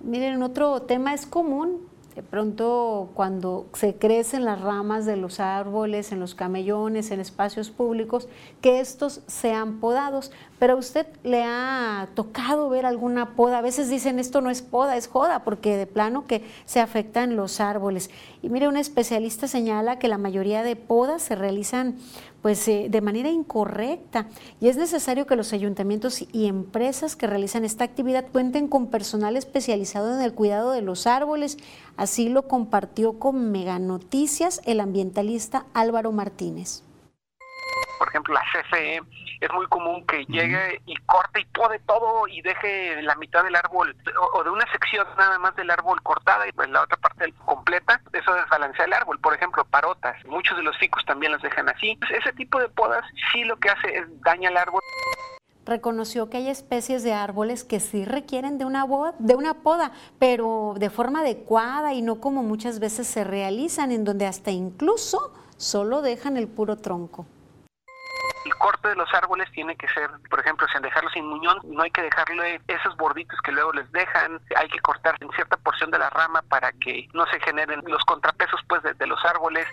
Miren, 0.00 0.42
otro 0.42 0.82
tema 0.82 1.12
es 1.12 1.26
común, 1.26 1.88
de 2.14 2.22
pronto 2.22 3.10
cuando 3.14 3.66
se 3.74 3.96
crecen 3.96 4.44
las 4.44 4.60
ramas 4.60 5.06
de 5.06 5.16
los 5.16 5.40
árboles, 5.40 6.12
en 6.12 6.20
los 6.20 6.34
camellones, 6.34 7.10
en 7.10 7.20
espacios 7.20 7.70
públicos, 7.70 8.28
que 8.60 8.80
estos 8.80 9.22
sean 9.26 9.80
podados. 9.80 10.30
Pero 10.58 10.74
a 10.74 10.76
usted 10.76 11.06
le 11.22 11.44
ha 11.44 12.08
tocado 12.14 12.68
ver 12.68 12.84
alguna 12.84 13.36
poda. 13.36 13.58
A 13.58 13.62
veces 13.62 13.88
dicen 13.88 14.18
esto 14.18 14.40
no 14.40 14.50
es 14.50 14.62
poda, 14.62 14.96
es 14.96 15.06
joda, 15.06 15.44
porque 15.44 15.76
de 15.76 15.86
plano 15.86 16.26
que 16.26 16.44
se 16.66 16.80
afectan 16.80 17.36
los 17.36 17.60
árboles. 17.60 18.10
Y 18.42 18.48
mire, 18.48 18.68
un 18.68 18.76
especialista 18.76 19.46
señala 19.46 19.98
que 19.98 20.08
la 20.08 20.18
mayoría 20.18 20.62
de 20.62 20.76
podas 20.76 21.22
se 21.22 21.36
realizan 21.36 21.96
pues 22.42 22.66
eh, 22.68 22.86
de 22.88 23.00
manera 23.00 23.30
incorrecta 23.30 24.28
y 24.60 24.68
es 24.68 24.76
necesario 24.76 25.26
que 25.26 25.36
los 25.36 25.52
ayuntamientos 25.52 26.24
y 26.32 26.46
empresas 26.46 27.16
que 27.16 27.26
realizan 27.26 27.64
esta 27.64 27.84
actividad 27.84 28.26
cuenten 28.30 28.68
con 28.68 28.86
personal 28.86 29.36
especializado 29.36 30.14
en 30.14 30.22
el 30.22 30.34
cuidado 30.34 30.70
de 30.70 30.82
los 30.82 31.06
árboles. 31.06 31.58
Así 31.96 32.28
lo 32.28 32.46
compartió 32.46 33.18
con 33.18 33.50
Mega 33.50 33.78
Noticias 33.78 34.60
el 34.64 34.80
ambientalista 34.80 35.66
Álvaro 35.74 36.12
Martínez. 36.12 36.82
Por 37.98 38.08
ejemplo, 38.08 38.34
la 38.34 38.44
CFE 38.52 39.02
es 39.40 39.52
muy 39.52 39.66
común 39.66 40.04
que 40.06 40.24
llegue 40.26 40.80
y 40.86 40.96
corte 41.06 41.40
y 41.40 41.44
pode 41.46 41.78
todo 41.80 42.26
y 42.26 42.42
deje 42.42 43.00
la 43.02 43.14
mitad 43.16 43.44
del 43.44 43.54
árbol 43.54 43.96
o, 44.34 44.44
de 44.44 44.50
una 44.50 44.70
sección 44.72 45.06
nada 45.16 45.38
más 45.38 45.54
del 45.56 45.70
árbol 45.70 46.02
cortada 46.02 46.48
y 46.48 46.52
pues 46.52 46.68
la 46.70 46.82
otra 46.82 46.96
parte 46.96 47.32
completa, 47.44 48.00
eso 48.12 48.34
desbalancea 48.34 48.86
el 48.86 48.92
árbol. 48.92 49.18
Por 49.20 49.34
ejemplo, 49.34 49.64
parotas, 49.64 50.16
muchos 50.26 50.56
de 50.56 50.62
los 50.62 50.76
ficus 50.78 51.04
también 51.04 51.32
las 51.32 51.42
dejan 51.42 51.68
así. 51.68 51.98
Ese 52.10 52.32
tipo 52.32 52.58
de 52.58 52.68
podas 52.68 53.04
sí 53.32 53.44
lo 53.44 53.56
que 53.56 53.70
hace 53.70 53.96
es 53.96 54.22
daña 54.22 54.50
el 54.50 54.56
árbol 54.56 54.80
reconoció 55.66 56.30
que 56.30 56.38
hay 56.38 56.48
especies 56.48 57.02
de 57.02 57.12
árboles 57.12 57.62
que 57.62 57.78
sí 57.78 58.06
requieren 58.06 58.56
de 58.56 58.64
una, 58.64 58.86
de 59.18 59.34
una 59.34 59.52
poda, 59.52 59.92
pero 60.18 60.74
de 60.78 60.88
forma 60.88 61.20
adecuada 61.20 61.92
y 61.92 62.00
no 62.00 62.22
como 62.22 62.42
muchas 62.42 62.80
veces 62.80 63.06
se 63.06 63.22
realizan, 63.22 63.92
en 63.92 64.04
donde 64.04 64.26
hasta 64.26 64.50
incluso 64.50 65.30
solo 65.58 66.00
dejan 66.00 66.38
el 66.38 66.48
puro 66.48 66.76
tronco 66.76 67.26
el 68.44 68.54
corte 68.56 68.88
de 68.88 68.94
los 68.94 69.12
árboles 69.14 69.50
tiene 69.52 69.76
que 69.76 69.88
ser, 69.88 70.10
por 70.30 70.40
ejemplo, 70.40 70.66
sin 70.72 70.82
dejarlos 70.82 71.12
sin 71.12 71.26
muñón, 71.26 71.58
no 71.64 71.82
hay 71.82 71.90
que 71.90 72.02
dejarle 72.02 72.60
esos 72.68 72.96
borditos 72.96 73.38
que 73.42 73.52
luego 73.52 73.72
les 73.72 73.90
dejan, 73.92 74.40
hay 74.56 74.68
que 74.68 74.80
cortar 74.80 75.16
en 75.20 75.30
cierta 75.32 75.56
porción 75.56 75.90
de 75.90 75.98
la 75.98 76.10
rama 76.10 76.42
para 76.48 76.72
que 76.72 77.08
no 77.14 77.26
se 77.26 77.40
generen 77.40 77.82
los 77.86 78.02
contrapesos 78.04 78.60
pues 78.68 78.82
de 78.82 79.06
los 79.06 79.24
árboles. 79.24 79.66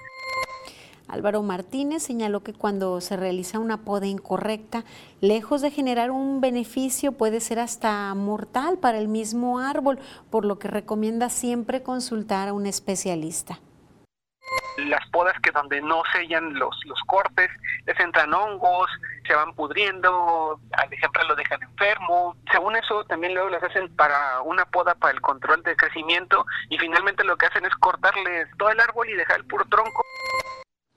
Álvaro 1.07 1.43
Martínez 1.43 2.03
señaló 2.03 2.41
que 2.41 2.53
cuando 2.53 2.99
se 2.99 3.15
realiza 3.15 3.59
una 3.59 3.77
poda 3.77 4.07
incorrecta, 4.07 4.83
lejos 5.21 5.61
de 5.61 5.69
generar 5.69 6.09
un 6.09 6.41
beneficio, 6.41 7.11
puede 7.11 7.41
ser 7.41 7.59
hasta 7.59 8.13
mortal 8.15 8.79
para 8.79 8.97
el 8.97 9.07
mismo 9.07 9.59
árbol, 9.59 9.99
por 10.31 10.45
lo 10.45 10.57
que 10.57 10.67
recomienda 10.67 11.29
siempre 11.29 11.83
consultar 11.83 12.47
a 12.47 12.53
un 12.53 12.65
especialista 12.65 13.59
las 14.77 15.07
podas 15.09 15.35
que 15.41 15.51
donde 15.51 15.81
no 15.81 16.03
sellan 16.11 16.53
los, 16.57 16.75
los 16.85 16.99
cortes, 17.07 17.49
les 17.85 17.99
entran 17.99 18.33
hongos, 18.33 18.89
se 19.27 19.35
van 19.35 19.53
pudriendo, 19.53 20.59
al 20.73 20.93
ejemplo 20.93 21.23
lo 21.23 21.35
dejan 21.35 21.61
enfermo. 21.63 22.35
Según 22.51 22.75
eso, 22.75 23.03
también 23.05 23.33
luego 23.33 23.49
les 23.49 23.63
hacen 23.63 23.93
para 23.95 24.41
una 24.41 24.65
poda 24.65 24.95
para 24.95 25.13
el 25.13 25.21
control 25.21 25.63
de 25.63 25.75
crecimiento 25.75 26.45
y 26.69 26.77
finalmente 26.77 27.23
lo 27.23 27.37
que 27.37 27.47
hacen 27.47 27.65
es 27.65 27.75
cortarles 27.75 28.47
todo 28.57 28.69
el 28.69 28.79
árbol 28.79 29.09
y 29.09 29.13
dejar 29.13 29.37
el 29.37 29.45
puro 29.45 29.65
tronco 29.65 30.05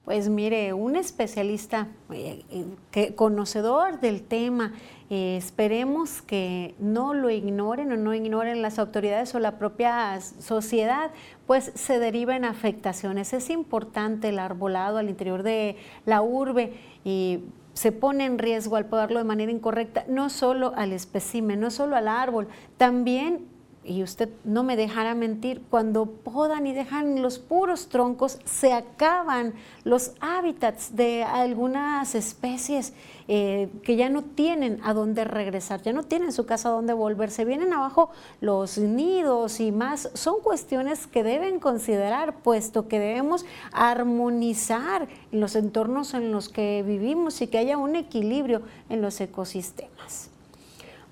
Pues 0.09 0.31
mire, 0.31 0.73
un 0.73 0.97
especialista 0.97 1.89
eh, 2.11 2.43
que, 2.91 3.15
conocedor 3.15 4.01
del 4.01 4.23
tema, 4.23 4.73
eh, 5.11 5.37
esperemos 5.37 6.23
que 6.23 6.75
no 6.79 7.13
lo 7.13 7.29
ignoren 7.29 7.93
o 7.93 7.97
no 7.99 8.15
ignoren 8.15 8.63
las 8.63 8.79
autoridades 8.79 9.35
o 9.35 9.39
la 9.39 9.59
propia 9.59 10.19
sociedad, 10.23 11.11
pues 11.47 11.73
se 11.75 11.99
deriven 11.99 12.47
afectaciones. 12.47 13.35
Es 13.35 13.51
importante 13.51 14.31
el 14.31 14.39
arbolado 14.39 14.97
al 14.97 15.11
interior 15.11 15.43
de 15.43 15.77
la 16.07 16.23
urbe 16.23 16.73
y 17.05 17.41
se 17.75 17.93
pone 17.93 18.25
en 18.25 18.39
riesgo 18.39 18.77
al 18.77 18.87
podarlo 18.87 19.19
de 19.19 19.25
manera 19.25 19.53
incorrecta, 19.53 20.07
no 20.09 20.31
solo 20.31 20.73
al 20.75 20.95
espécimen, 20.95 21.61
no 21.61 21.71
solo 21.71 21.97
al 21.97 22.09
árbol, 22.09 22.49
también 22.79 23.47
y 23.89 24.03
usted 24.03 24.29
no 24.45 24.63
me 24.63 24.77
dejará 24.77 25.15
mentir, 25.15 25.63
cuando 25.71 26.07
podan 26.07 26.67
y 26.67 26.75
dejan 26.75 27.23
los 27.23 27.39
puros 27.39 27.89
troncos, 27.89 28.39
se 28.45 28.73
acaban 28.73 29.55
los 29.85 30.13
hábitats 30.21 30.95
de 30.95 31.25
algunas 31.25 32.15
especies 32.15 32.93
eh, 33.27 33.69
que 33.83 33.97
ya 33.97 34.09
no 34.09 34.23
tienen 34.23 34.81
a 34.85 34.93
dónde 34.93 35.25
regresar, 35.25 35.83
ya 35.83 35.93
no 35.93 36.03
tienen 36.03 36.33
su 36.33 36.47
casa 36.47 36.69
a 36.69 36.73
dónde 36.73 36.93
volver, 36.93 37.31
se 37.31 37.45
vienen 37.45 37.73
abajo 37.73 38.11
los 38.41 38.79
nidos 38.79 39.61
y 39.61 39.73
más. 39.73 40.11
Son 40.15 40.41
cuestiones 40.41 41.07
que 41.07 41.23
deben 41.23 41.59
considerar, 41.59 42.37
puesto 42.43 42.89
que 42.89 42.99
debemos 42.99 43.47
armonizar 43.73 45.09
los 45.33 45.57
entornos 45.57 46.15
en 46.15 46.31
los 46.31 46.49
que 46.49 46.83
vivimos 46.87 47.41
y 47.41 47.47
que 47.47 47.59
haya 47.59 47.79
un 47.79 47.97
equilibrio 47.97 48.63
en 48.89 49.03
los 49.03 49.21
ecosistemas. 49.21 50.28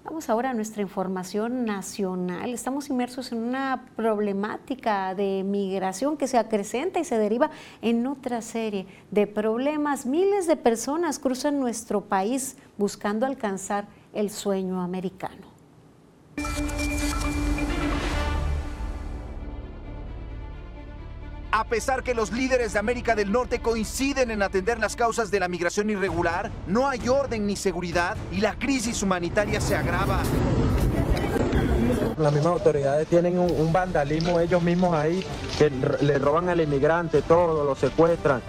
Vamos 0.09 0.31
ahora 0.31 0.51
a 0.51 0.55
nuestra 0.55 0.83
información 0.83 1.65
nacional. 1.65 2.55
Estamos 2.55 2.91
inmersos 2.91 3.33
en 3.33 3.39
una 3.39 3.87
problemática 3.97 5.17
de 5.17 5.43
migración 5.45 6.17
que 6.17 6.29
se 6.29 6.39
acrecenta 6.39 7.01
y 7.01 7.05
se 7.05 7.19
deriva 7.19 7.51
en 7.83 8.07
otra 8.07 8.41
serie 8.41 8.87
de 9.11 9.27
problemas. 9.27 10.07
Miles 10.07 10.47
de 10.47 10.55
personas 10.55 11.19
cruzan 11.19 11.59
nuestro 11.59 12.03
país 12.03 12.57
buscando 12.79 13.27
alcanzar 13.27 13.89
el 14.15 14.31
sueño 14.31 14.81
americano. 14.81 15.49
A 21.57 21.65
pesar 21.65 22.03
que 22.03 22.13
los 22.13 22.33
líderes 22.33 22.75
de 22.75 22.79
América 22.79 23.15
del 23.15 23.33
Norte 23.33 23.61
coinciden 23.61 24.31
en 24.31 24.43
atender 24.43 24.79
las 24.79 24.95
causas 24.95 25.31
de 25.31 25.41
la 25.41 25.49
migración 25.49 25.89
irregular, 25.89 26.51
no 26.67 26.87
hay 26.87 27.09
orden 27.09 27.47
ni 27.47 27.57
seguridad 27.57 28.15
y 28.31 28.43
la 28.43 28.59
crisis 28.59 29.03
humanitaria 29.03 29.59
se 29.59 29.75
agrava. 29.75 30.21
Las 32.19 32.31
mismas 32.35 32.53
autoridades 32.53 33.09
tienen 33.09 33.39
un, 33.39 33.73
vandalismo 33.73 34.39
ellos 34.39 34.63
mismos 34.63 34.95
ahí, 34.95 35.25
que 35.57 35.71
le 35.71 36.19
roban 36.19 36.51
al 36.51 36.61
inmigrante 36.61 37.23
todo, 37.23 37.65
lo 37.65 37.75
secuestran. 37.75 38.43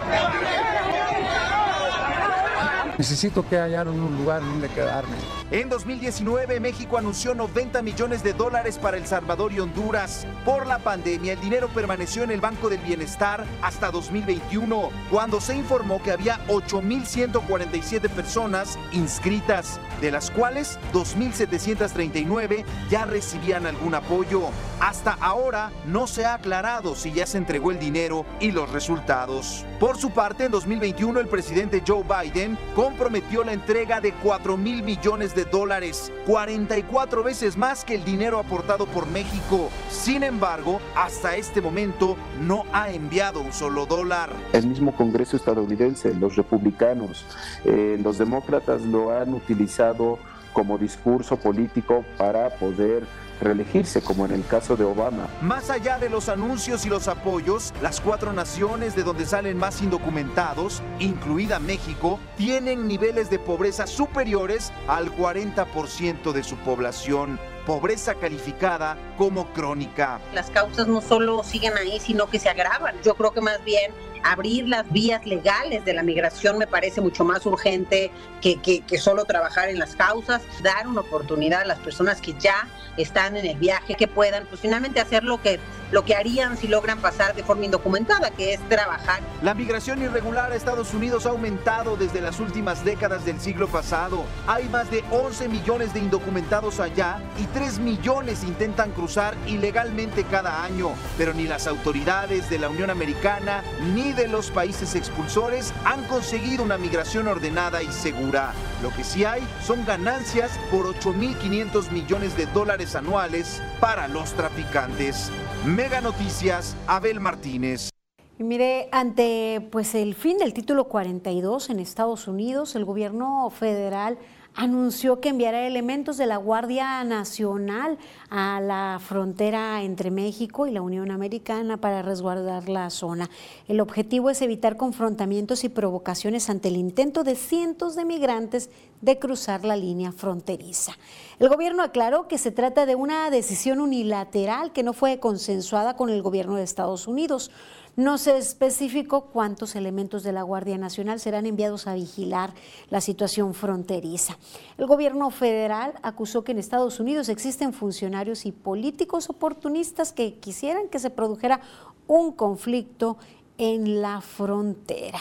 Necesito 2.98 3.48
que 3.48 3.56
haya 3.56 3.82
un 3.84 4.16
lugar 4.18 4.40
donde 4.40 4.68
quedarme. 4.68 5.16
En 5.52 5.68
2019, 5.68 6.58
México 6.58 6.98
anunció 6.98 7.32
90 7.32 7.80
millones 7.80 8.24
de 8.24 8.32
dólares 8.32 8.76
para 8.76 8.96
El 8.96 9.06
Salvador 9.06 9.52
y 9.52 9.60
Honduras. 9.60 10.26
Por 10.44 10.66
la 10.66 10.80
pandemia, 10.80 11.34
el 11.34 11.40
dinero 11.40 11.68
permaneció 11.68 12.24
en 12.24 12.32
el 12.32 12.40
Banco 12.40 12.68
del 12.68 12.80
Bienestar 12.80 13.46
hasta 13.62 13.92
2021, 13.92 14.90
cuando 15.12 15.40
se 15.40 15.54
informó 15.54 16.02
que 16.02 16.10
había 16.10 16.44
8.147 16.48 18.08
personas 18.10 18.76
inscritas, 18.90 19.78
de 20.00 20.10
las 20.10 20.32
cuales 20.32 20.78
2.739 20.92 22.64
ya 22.90 23.04
recibían 23.04 23.66
algún 23.66 23.94
apoyo. 23.94 24.50
Hasta 24.80 25.12
ahora 25.20 25.70
no 25.86 26.08
se 26.08 26.24
ha 26.24 26.34
aclarado 26.34 26.96
si 26.96 27.12
ya 27.12 27.26
se 27.26 27.38
entregó 27.38 27.70
el 27.70 27.78
dinero 27.78 28.26
y 28.40 28.50
los 28.50 28.70
resultados. 28.70 29.64
Por 29.78 29.98
su 29.98 30.10
parte, 30.10 30.44
en 30.44 30.50
2021, 30.50 31.20
el 31.20 31.28
presidente 31.28 31.82
Joe 31.86 32.02
Biden 32.02 32.58
comprometió 32.88 33.44
la 33.44 33.52
entrega 33.52 34.00
de 34.00 34.14
4 34.14 34.56
mil 34.56 34.82
millones 34.82 35.34
de 35.34 35.44
dólares, 35.44 36.10
44 36.24 37.22
veces 37.22 37.54
más 37.58 37.84
que 37.84 37.94
el 37.94 38.02
dinero 38.02 38.38
aportado 38.38 38.86
por 38.86 39.06
México. 39.06 39.68
Sin 39.90 40.22
embargo, 40.22 40.80
hasta 40.96 41.36
este 41.36 41.60
momento 41.60 42.16
no 42.40 42.64
ha 42.72 42.90
enviado 42.90 43.42
un 43.42 43.52
solo 43.52 43.84
dólar. 43.84 44.30
El 44.54 44.68
mismo 44.68 44.96
Congreso 44.96 45.36
estadounidense, 45.36 46.14
los 46.14 46.36
republicanos, 46.36 47.26
eh, 47.66 48.00
los 48.02 48.16
demócratas 48.16 48.80
lo 48.80 49.14
han 49.14 49.34
utilizado 49.34 50.18
como 50.54 50.78
discurso 50.78 51.36
político 51.36 52.06
para 52.16 52.48
poder 52.48 53.06
reelegirse, 53.40 54.02
como 54.02 54.26
en 54.26 54.32
el 54.32 54.46
caso 54.46 54.76
de 54.76 54.84
Obama. 54.84 55.28
Más 55.40 55.70
allá 55.70 55.98
de 55.98 56.10
los 56.10 56.28
anuncios 56.28 56.84
y 56.86 56.88
los 56.88 57.08
apoyos, 57.08 57.72
las 57.82 58.00
cuatro 58.00 58.32
naciones 58.32 58.94
de 58.94 59.02
donde 59.02 59.26
salen 59.26 59.56
más 59.56 59.82
indocumentados, 59.82 60.82
incluida 60.98 61.58
México, 61.58 62.18
tienen 62.36 62.86
niveles 62.88 63.30
de 63.30 63.38
pobreza 63.38 63.86
superiores 63.86 64.72
al 64.86 65.14
40% 65.16 66.32
de 66.32 66.42
su 66.42 66.56
población 66.56 67.38
pobreza 67.68 68.14
calificada 68.14 68.96
como 69.18 69.52
crónica. 69.52 70.20
Las 70.32 70.48
causas 70.48 70.88
no 70.88 71.02
solo 71.02 71.44
siguen 71.44 71.76
ahí, 71.76 72.00
sino 72.00 72.30
que 72.30 72.38
se 72.38 72.48
agravan. 72.48 72.94
Yo 73.04 73.14
creo 73.14 73.34
que 73.34 73.42
más 73.42 73.62
bien 73.62 73.92
abrir 74.24 74.66
las 74.68 74.90
vías 74.90 75.26
legales 75.26 75.84
de 75.84 75.92
la 75.92 76.02
migración 76.02 76.58
me 76.58 76.66
parece 76.66 77.00
mucho 77.00 77.24
más 77.24 77.44
urgente 77.46 78.10
que, 78.40 78.58
que, 78.58 78.98
solo 78.98 79.24
trabajar 79.24 79.68
en 79.68 79.78
las 79.78 79.94
causas, 79.94 80.42
dar 80.62 80.86
una 80.86 81.02
oportunidad 81.02 81.62
a 81.62 81.64
las 81.64 81.78
personas 81.78 82.20
que 82.20 82.34
ya 82.38 82.68
están 82.96 83.36
en 83.36 83.46
el 83.46 83.56
viaje, 83.58 83.94
que 83.94 84.08
puedan 84.08 84.46
pues 84.46 84.60
finalmente 84.60 85.00
hacer 85.00 85.22
lo 85.22 85.40
que, 85.40 85.60
lo 85.92 86.04
que 86.04 86.14
harían 86.14 86.56
si 86.56 86.68
logran 86.68 86.98
pasar 87.00 87.34
de 87.34 87.44
forma 87.44 87.64
indocumentada, 87.64 88.30
que 88.30 88.54
es 88.54 88.68
trabajar. 88.68 89.20
La 89.42 89.54
migración 89.54 90.02
irregular 90.02 90.52
a 90.52 90.56
Estados 90.56 90.94
Unidos 90.94 91.26
ha 91.26 91.30
aumentado 91.30 91.96
desde 91.96 92.20
las 92.20 92.40
últimas 92.40 92.84
décadas 92.84 93.24
del 93.24 93.40
siglo 93.40 93.68
pasado. 93.68 94.24
Hay 94.46 94.68
más 94.68 94.90
de 94.90 95.04
11 95.10 95.48
millones 95.48 95.94
de 95.94 96.00
indocumentados 96.00 96.80
allá 96.80 97.22
y 97.38 97.44
3 97.58 97.80
millones 97.80 98.44
intentan 98.44 98.92
cruzar 98.92 99.36
ilegalmente 99.48 100.22
cada 100.22 100.62
año, 100.62 100.92
pero 101.16 101.34
ni 101.34 101.48
las 101.48 101.66
autoridades 101.66 102.48
de 102.48 102.56
la 102.60 102.68
Unión 102.68 102.88
Americana 102.88 103.64
ni 103.96 104.12
de 104.12 104.28
los 104.28 104.52
países 104.52 104.94
expulsores 104.94 105.74
han 105.84 106.04
conseguido 106.04 106.62
una 106.62 106.78
migración 106.78 107.26
ordenada 107.26 107.82
y 107.82 107.88
segura. 107.88 108.52
Lo 108.80 108.90
que 108.90 109.02
sí 109.02 109.24
hay 109.24 109.42
son 109.60 109.84
ganancias 109.84 110.52
por 110.70 110.86
8.500 110.86 111.90
millones 111.90 112.36
de 112.36 112.46
dólares 112.46 112.94
anuales 112.94 113.60
para 113.80 114.06
los 114.06 114.34
traficantes. 114.34 115.32
Mega 115.66 116.00
Noticias, 116.00 116.76
Abel 116.86 117.18
Martínez. 117.18 117.90
Y 118.38 118.44
mire, 118.44 118.88
ante 118.92 119.66
pues 119.72 119.96
el 119.96 120.14
fin 120.14 120.38
del 120.38 120.54
título 120.54 120.84
42 120.84 121.70
en 121.70 121.80
Estados 121.80 122.28
Unidos, 122.28 122.76
el 122.76 122.84
gobierno 122.84 123.50
federal 123.50 124.16
anunció 124.58 125.20
que 125.20 125.28
enviará 125.28 125.68
elementos 125.68 126.16
de 126.16 126.26
la 126.26 126.36
Guardia 126.36 127.04
Nacional 127.04 127.96
a 128.28 128.60
la 128.60 129.00
frontera 129.00 129.84
entre 129.84 130.10
México 130.10 130.66
y 130.66 130.72
la 130.72 130.82
Unión 130.82 131.12
Americana 131.12 131.76
para 131.76 132.02
resguardar 132.02 132.68
la 132.68 132.90
zona. 132.90 133.30
El 133.68 133.78
objetivo 133.78 134.30
es 134.30 134.42
evitar 134.42 134.76
confrontamientos 134.76 135.62
y 135.62 135.68
provocaciones 135.68 136.50
ante 136.50 136.68
el 136.68 136.76
intento 136.76 137.22
de 137.22 137.36
cientos 137.36 137.94
de 137.94 138.04
migrantes 138.04 138.68
de 139.00 139.20
cruzar 139.20 139.64
la 139.64 139.76
línea 139.76 140.10
fronteriza. 140.10 140.98
El 141.38 141.48
gobierno 141.48 141.84
aclaró 141.84 142.26
que 142.26 142.36
se 142.36 142.50
trata 142.50 142.84
de 142.84 142.96
una 142.96 143.30
decisión 143.30 143.78
unilateral 143.78 144.72
que 144.72 144.82
no 144.82 144.92
fue 144.92 145.20
consensuada 145.20 145.94
con 145.94 146.10
el 146.10 146.20
gobierno 146.20 146.56
de 146.56 146.64
Estados 146.64 147.06
Unidos. 147.06 147.52
No 147.98 148.16
se 148.16 148.38
especificó 148.38 149.22
cuántos 149.22 149.74
elementos 149.74 150.22
de 150.22 150.30
la 150.30 150.42
Guardia 150.42 150.78
Nacional 150.78 151.18
serán 151.18 151.46
enviados 151.46 151.88
a 151.88 151.94
vigilar 151.94 152.54
la 152.90 153.00
situación 153.00 153.54
fronteriza. 153.54 154.38
El 154.76 154.86
gobierno 154.86 155.32
federal 155.32 155.94
acusó 156.02 156.44
que 156.44 156.52
en 156.52 156.58
Estados 156.58 157.00
Unidos 157.00 157.28
existen 157.28 157.72
funcionarios 157.72 158.46
y 158.46 158.52
políticos 158.52 159.28
oportunistas 159.28 160.12
que 160.12 160.34
quisieran 160.34 160.86
que 160.86 161.00
se 161.00 161.10
produjera 161.10 161.60
un 162.06 162.30
conflicto 162.30 163.16
en 163.58 164.00
la 164.00 164.20
frontera. 164.20 165.18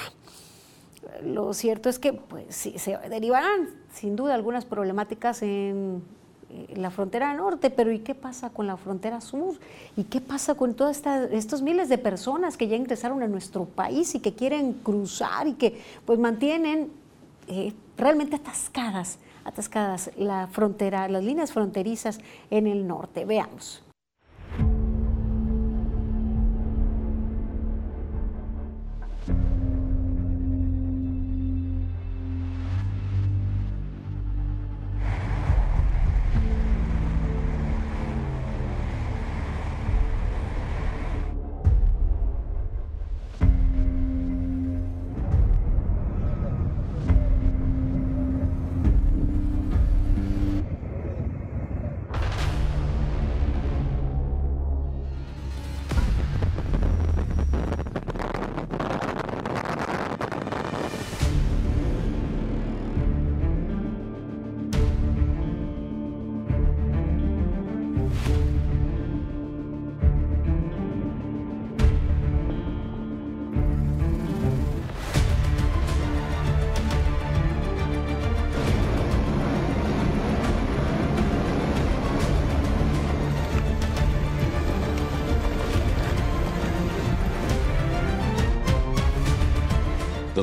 Lo 1.24 1.56
cierto 1.56 1.90
es 1.90 1.98
que 1.98 2.14
pues, 2.14 2.46
sí, 2.50 2.78
se 2.78 2.96
derivarán 3.10 3.70
sin 3.92 4.16
duda 4.16 4.36
algunas 4.36 4.66
problemáticas 4.66 5.42
en 5.42 6.04
la 6.76 6.92
frontera 6.92 7.34
norte, 7.34 7.70
pero 7.70 7.92
¿y 7.92 8.00
qué 8.00 8.16
pasa 8.16 8.50
con 8.50 8.68
la 8.68 8.78
frontera 8.78 9.20
sur? 9.22 9.56
¿Y 9.96 10.06
qué 10.06 10.22
pasa 10.22 10.56
con 10.56 10.76
todos 10.76 11.02
estos 11.32 11.62
miles 11.62 11.90
de 11.90 11.98
personas 11.98 12.58
que 12.58 12.68
ya 12.68 12.76
ingresaron 12.76 13.22
a 13.22 13.28
nuestro 13.28 13.66
país 13.66 14.16
y 14.16 14.20
que 14.20 14.34
quieren 14.34 14.74
cruzar 14.74 15.48
y 15.48 15.54
que 15.54 15.82
pues 16.06 16.20
mantienen 16.20 16.92
eh, 17.48 17.74
realmente 17.98 18.36
atascadas, 18.36 19.20
atascadas 19.44 20.12
la 20.18 20.48
frontera, 20.48 21.08
las 21.10 21.24
líneas 21.24 21.52
fronterizas 21.52 22.20
en 22.50 22.68
el 22.68 22.88
norte? 22.88 23.26
Veamos. 23.26 23.84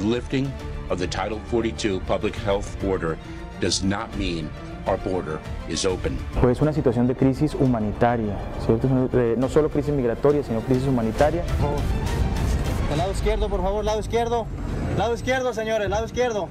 Lifting 0.04 0.52
of 0.90 0.98
the 0.98 1.06
Title 1.06 1.40
42 1.50 2.00
public 2.00 2.34
health 2.36 2.82
order 2.84 3.16
does 3.60 3.82
not 3.82 4.14
mean 4.16 4.48
our 4.86 4.98
border 4.98 5.40
is 5.68 5.84
open. 5.86 6.18
Pues 6.40 6.60
una 6.60 6.72
situación 6.72 7.06
de 7.06 7.14
crisis 7.14 7.54
humanitaria, 7.54 8.36
¿cierto? 8.64 8.88
Eh, 9.14 9.34
no 9.38 9.48
solo 9.48 9.70
crisis 9.70 9.94
migratoria, 9.94 10.42
sino 10.42 10.60
crisis 10.60 10.86
humanitaria. 10.86 11.42
El 12.92 12.98
lado 12.98 13.12
izquierdo, 13.12 13.48
por 13.48 13.62
favor, 13.62 13.84
lado 13.84 14.00
izquierdo. 14.00 14.46
Lado 14.98 15.14
izquierdo, 15.14 15.52
señores, 15.54 15.88
lado 15.88 16.04
izquierdo. 16.04 16.48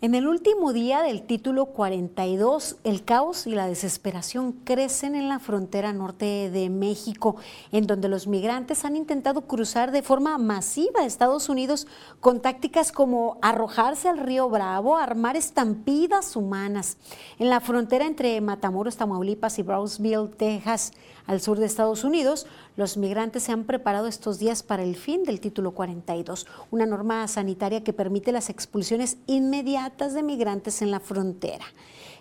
En 0.00 0.14
el 0.14 0.26
último 0.26 0.74
día 0.74 1.02
del 1.02 1.22
título 1.22 1.66
42, 1.66 2.76
el 2.84 3.04
caos 3.04 3.46
y 3.46 3.52
la 3.52 3.66
desesperación 3.66 4.52
crecen 4.52 5.14
en 5.14 5.28
la 5.30 5.38
frontera 5.38 5.94
norte 5.94 6.50
de 6.50 6.68
México, 6.68 7.36
en 7.72 7.86
donde 7.86 8.08
los 8.08 8.26
migrantes 8.26 8.84
han 8.84 8.96
intentado 8.96 9.42
cruzar 9.42 9.92
de 9.92 10.02
forma 10.02 10.36
masiva 10.36 11.00
a 11.00 11.06
Estados 11.06 11.48
Unidos 11.48 11.86
con 12.20 12.42
tácticas 12.42 12.92
como 12.92 13.38
arrojarse 13.40 14.08
al 14.08 14.18
río 14.18 14.50
Bravo, 14.50 14.98
armar 14.98 15.36
estampidas 15.36 16.36
humanas. 16.36 16.98
En 17.38 17.48
la 17.48 17.60
frontera 17.60 18.04
entre 18.04 18.38
Matamoros, 18.42 18.96
Tamaulipas 18.96 19.58
y 19.58 19.62
Brownsville, 19.62 20.28
Texas, 20.36 20.92
al 21.26 21.40
sur 21.40 21.58
de 21.58 21.66
Estados 21.66 22.04
Unidos, 22.04 22.46
los 22.76 22.96
migrantes 22.96 23.44
se 23.44 23.52
han 23.52 23.64
preparado 23.64 24.06
estos 24.06 24.38
días 24.38 24.62
para 24.62 24.82
el 24.82 24.96
fin 24.96 25.24
del 25.24 25.40
título 25.40 25.72
42, 25.72 26.46
una 26.70 26.86
norma 26.86 27.26
sanitaria 27.28 27.82
que 27.82 27.92
permite 27.92 28.32
las 28.32 28.50
expulsiones 28.50 29.16
inmediatas 29.26 30.12
de 30.12 30.22
migrantes 30.22 30.82
en 30.82 30.90
la 30.90 31.00
frontera. 31.00 31.64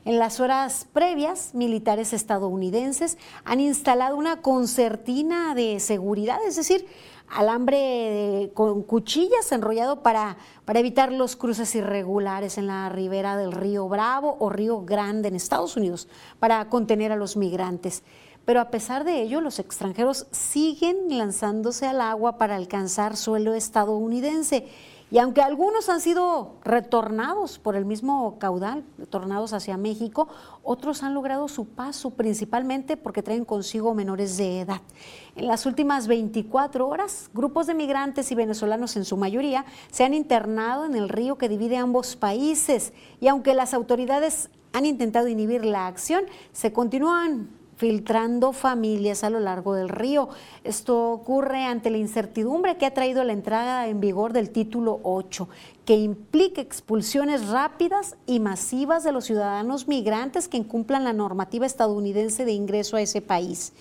En 0.06 0.20
las 0.20 0.42
horas 0.42 0.86
previas, 0.92 1.54
militares 1.54 2.12
estadounidenses 2.12 3.18
han 3.46 3.62
instalado 3.62 4.18
una 4.18 4.42
concertina 4.42 5.56
de 5.56 5.80
seguridad, 5.80 6.40
es 6.46 6.58
decir, 6.58 6.86
alambre 7.30 8.52
con 8.54 8.84
cuchillas 8.84 9.52
enrollado 9.52 10.04
para, 10.04 10.38
para 10.66 10.80
evitar 10.80 11.12
los 11.12 11.36
cruces 11.36 11.74
irregulares 11.76 12.58
en 12.58 12.68
la 12.68 12.90
ribera 12.90 13.38
del 13.38 13.54
río 13.54 13.88
Bravo 13.88 14.36
o 14.40 14.50
río 14.50 14.84
Grande 14.84 15.30
en 15.30 15.36
Estados 15.36 15.78
Unidos, 15.78 16.10
para 16.40 16.68
contener 16.70 17.12
a 17.12 17.16
los 17.16 17.38
migrantes. 17.38 18.04
Pero 18.46 18.60
a 18.60 18.70
pesar 18.70 19.06
de 19.06 19.22
ello, 19.22 19.40
los 19.40 19.60
extranjeros 19.60 20.28
siguen 20.32 21.18
lanzándose 21.18 21.88
al 21.88 22.02
agua 22.02 22.38
para 22.38 22.56
alcanzar 22.56 23.16
suelo 23.16 23.54
estadounidense. 23.54 24.68
Y 25.14 25.20
aunque 25.20 25.42
algunos 25.42 25.90
han 25.90 26.02
sido 26.02 26.56
retornados 26.64 27.60
por 27.60 27.76
el 27.76 27.86
mismo 27.86 28.40
caudal, 28.40 28.84
retornados 28.98 29.54
hacia 29.54 29.78
México, 29.78 30.28
otros 30.64 31.04
han 31.04 31.14
logrado 31.14 31.48
su 31.48 31.68
paso 31.68 32.10
principalmente 32.10 32.98
porque 32.98 33.22
traen 33.22 33.46
consigo 33.46 33.94
menores 33.94 34.38
de 34.38 34.62
edad. 34.62 34.82
En 35.36 35.46
las 35.46 35.68
últimas 35.68 36.08
24 36.08 36.88
horas, 36.88 37.30
grupos 37.32 37.68
de 37.68 37.76
migrantes 37.76 38.32
y 38.32 38.36
venezolanos 38.36 38.98
en 38.98 39.06
su 39.06 39.16
mayoría 39.16 39.66
se 39.92 40.04
han 40.04 40.16
internado 40.16 40.86
en 40.86 40.96
el 40.96 41.10
río 41.10 41.38
que 41.38 41.48
divide 41.48 41.78
ambos 41.78 42.16
países 42.16 42.92
y 43.22 43.28
aunque 43.28 43.54
las 43.54 43.76
autoridades 43.76 44.50
han 44.72 44.88
intentado 44.88 45.28
inhibir 45.28 45.64
la 45.64 45.86
acción, 45.86 46.24
se 46.54 46.74
continúan 46.74 47.50
filtrando 47.76 48.54
familias 48.54 49.24
a 49.24 49.30
lo 49.30 49.40
largo 49.40 49.74
del 49.74 49.90
río. 49.90 50.30
Esto 50.64 51.12
ocurre 51.12 51.66
ante 51.66 51.90
la 51.90 51.98
incertidumbre 51.98 52.78
que 52.78 52.86
ha 52.86 52.94
traído 52.94 53.24
la 53.24 53.34
entrada 53.34 53.88
en 53.88 54.00
vigor 54.00 54.34
del 54.34 54.50
título 54.50 55.00
8, 55.04 55.50
que 55.86 55.96
implica 55.96 56.62
expulsiones 56.62 57.48
rápidas 57.50 58.16
y 58.26 58.40
masivas 58.40 59.04
de 59.04 59.12
los 59.12 59.26
ciudadanos 59.26 59.88
migrantes 59.88 60.48
que 60.48 60.58
incumplan 60.58 61.04
la 61.04 61.14
normativa 61.14 61.66
estadounidense 61.66 62.46
de 62.46 62.54
ingreso 62.54 62.98
a 62.98 63.02
ese 63.02 63.22
país. 63.22 63.74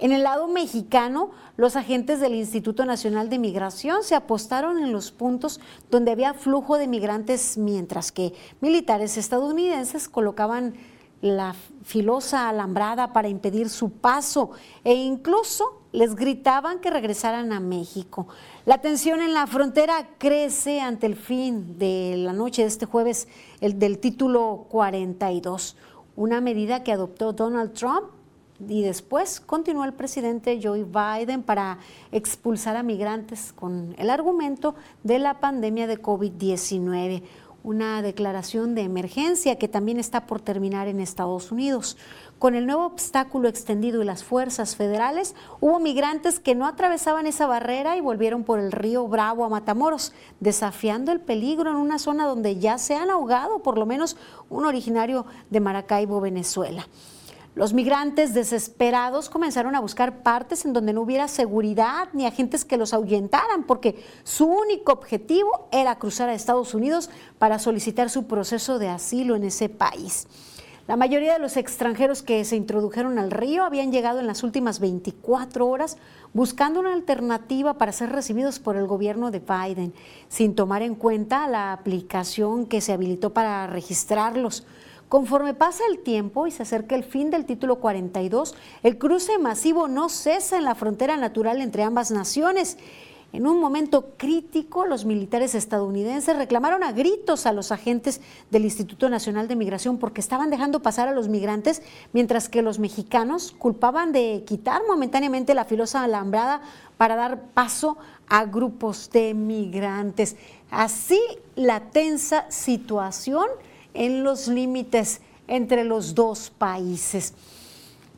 En 0.00 0.12
el 0.12 0.22
lado 0.22 0.46
mexicano, 0.46 1.32
los 1.56 1.74
agentes 1.74 2.20
del 2.20 2.36
Instituto 2.36 2.84
Nacional 2.84 3.28
de 3.28 3.40
Migración 3.40 4.04
se 4.04 4.14
apostaron 4.14 4.78
en 4.78 4.92
los 4.92 5.10
puntos 5.10 5.60
donde 5.90 6.12
había 6.12 6.34
flujo 6.34 6.78
de 6.78 6.86
migrantes, 6.86 7.58
mientras 7.58 8.12
que 8.12 8.32
militares 8.60 9.16
estadounidenses 9.16 10.08
colocaban 10.08 10.74
la 11.20 11.54
filosa 11.82 12.48
alambrada 12.48 13.12
para 13.12 13.28
impedir 13.28 13.68
su 13.68 13.90
paso 13.90 14.50
e 14.84 14.94
incluso 14.94 15.82
les 15.92 16.14
gritaban 16.14 16.80
que 16.80 16.90
regresaran 16.90 17.52
a 17.52 17.60
México. 17.60 18.28
La 18.66 18.80
tensión 18.80 19.20
en 19.20 19.34
la 19.34 19.46
frontera 19.46 20.10
crece 20.18 20.80
ante 20.80 21.06
el 21.06 21.16
fin 21.16 21.78
de 21.78 22.14
la 22.18 22.32
noche 22.32 22.62
de 22.62 22.68
este 22.68 22.86
jueves 22.86 23.26
el 23.60 23.78
del 23.78 23.98
título 23.98 24.66
42, 24.68 25.76
una 26.14 26.40
medida 26.40 26.84
que 26.84 26.92
adoptó 26.92 27.32
Donald 27.32 27.72
Trump 27.72 28.10
y 28.66 28.82
después 28.82 29.40
continuó 29.40 29.84
el 29.84 29.92
presidente 29.92 30.58
Joe 30.62 30.84
Biden 30.84 31.42
para 31.42 31.78
expulsar 32.10 32.76
a 32.76 32.82
migrantes 32.82 33.52
con 33.52 33.94
el 33.98 34.10
argumento 34.10 34.74
de 35.04 35.20
la 35.20 35.38
pandemia 35.40 35.86
de 35.86 36.02
COVID-19 36.02 37.22
una 37.68 38.00
declaración 38.00 38.74
de 38.74 38.80
emergencia 38.80 39.58
que 39.58 39.68
también 39.68 40.00
está 40.00 40.26
por 40.26 40.40
terminar 40.40 40.88
en 40.88 41.00
Estados 41.00 41.52
Unidos. 41.52 41.98
Con 42.38 42.54
el 42.54 42.64
nuevo 42.64 42.86
obstáculo 42.86 43.46
extendido 43.46 44.00
y 44.00 44.06
las 44.06 44.24
fuerzas 44.24 44.74
federales, 44.74 45.34
hubo 45.60 45.78
migrantes 45.78 46.40
que 46.40 46.54
no 46.54 46.66
atravesaban 46.66 47.26
esa 47.26 47.46
barrera 47.46 47.94
y 47.98 48.00
volvieron 48.00 48.42
por 48.42 48.58
el 48.58 48.72
río 48.72 49.06
Bravo 49.06 49.44
a 49.44 49.50
Matamoros, 49.50 50.14
desafiando 50.40 51.12
el 51.12 51.20
peligro 51.20 51.68
en 51.68 51.76
una 51.76 51.98
zona 51.98 52.26
donde 52.26 52.56
ya 52.56 52.78
se 52.78 52.94
han 52.94 53.10
ahogado 53.10 53.58
por 53.58 53.76
lo 53.76 53.84
menos 53.84 54.16
un 54.48 54.64
originario 54.64 55.26
de 55.50 55.60
Maracaibo, 55.60 56.22
Venezuela. 56.22 56.88
Los 57.58 57.74
migrantes 57.74 58.34
desesperados 58.34 59.28
comenzaron 59.28 59.74
a 59.74 59.80
buscar 59.80 60.22
partes 60.22 60.64
en 60.64 60.72
donde 60.72 60.92
no 60.92 61.00
hubiera 61.00 61.26
seguridad 61.26 62.06
ni 62.12 62.24
agentes 62.24 62.64
que 62.64 62.76
los 62.76 62.94
ahuyentaran, 62.94 63.64
porque 63.64 64.00
su 64.22 64.46
único 64.46 64.92
objetivo 64.92 65.66
era 65.72 65.98
cruzar 65.98 66.28
a 66.28 66.34
Estados 66.34 66.72
Unidos 66.72 67.10
para 67.40 67.58
solicitar 67.58 68.10
su 68.10 68.28
proceso 68.28 68.78
de 68.78 68.90
asilo 68.90 69.34
en 69.34 69.42
ese 69.42 69.68
país. 69.68 70.28
La 70.86 70.96
mayoría 70.96 71.32
de 71.32 71.40
los 71.40 71.56
extranjeros 71.56 72.22
que 72.22 72.44
se 72.44 72.54
introdujeron 72.54 73.18
al 73.18 73.32
río 73.32 73.64
habían 73.64 73.90
llegado 73.90 74.20
en 74.20 74.28
las 74.28 74.44
últimas 74.44 74.78
24 74.78 75.66
horas 75.66 75.96
buscando 76.32 76.78
una 76.78 76.92
alternativa 76.92 77.74
para 77.74 77.90
ser 77.90 78.10
recibidos 78.10 78.60
por 78.60 78.76
el 78.76 78.86
gobierno 78.86 79.32
de 79.32 79.40
Biden, 79.40 79.92
sin 80.28 80.54
tomar 80.54 80.82
en 80.82 80.94
cuenta 80.94 81.48
la 81.48 81.72
aplicación 81.72 82.66
que 82.66 82.80
se 82.80 82.92
habilitó 82.92 83.32
para 83.32 83.66
registrarlos. 83.66 84.64
Conforme 85.08 85.54
pasa 85.54 85.84
el 85.90 86.00
tiempo 86.00 86.46
y 86.46 86.50
se 86.50 86.64
acerca 86.64 86.94
el 86.94 87.02
fin 87.02 87.30
del 87.30 87.46
título 87.46 87.76
42, 87.76 88.54
el 88.82 88.98
cruce 88.98 89.38
masivo 89.38 89.88
no 89.88 90.10
cesa 90.10 90.58
en 90.58 90.64
la 90.64 90.74
frontera 90.74 91.16
natural 91.16 91.62
entre 91.62 91.82
ambas 91.82 92.10
naciones. 92.10 92.76
En 93.32 93.46
un 93.46 93.58
momento 93.58 94.14
crítico, 94.18 94.84
los 94.84 95.06
militares 95.06 95.54
estadounidenses 95.54 96.36
reclamaron 96.36 96.82
a 96.82 96.92
gritos 96.92 97.46
a 97.46 97.52
los 97.52 97.72
agentes 97.72 98.20
del 98.50 98.64
Instituto 98.64 99.08
Nacional 99.08 99.48
de 99.48 99.56
Migración 99.56 99.98
porque 99.98 100.20
estaban 100.20 100.50
dejando 100.50 100.80
pasar 100.80 101.08
a 101.08 101.12
los 101.12 101.28
migrantes, 101.28 101.82
mientras 102.12 102.50
que 102.50 102.62
los 102.62 102.78
mexicanos 102.78 103.54
culpaban 103.58 104.12
de 104.12 104.44
quitar 104.46 104.82
momentáneamente 104.86 105.54
la 105.54 105.64
filosa 105.64 106.02
alambrada 106.02 106.60
para 106.98 107.16
dar 107.16 107.42
paso 107.52 107.96
a 108.28 108.44
grupos 108.44 109.10
de 109.10 109.32
migrantes. 109.32 110.36
Así, 110.70 111.20
la 111.54 111.80
tensa 111.90 112.50
situación 112.50 113.46
en 113.98 114.22
los 114.22 114.46
límites 114.46 115.20
entre 115.48 115.84
los 115.84 116.14
dos 116.14 116.50
países. 116.56 117.34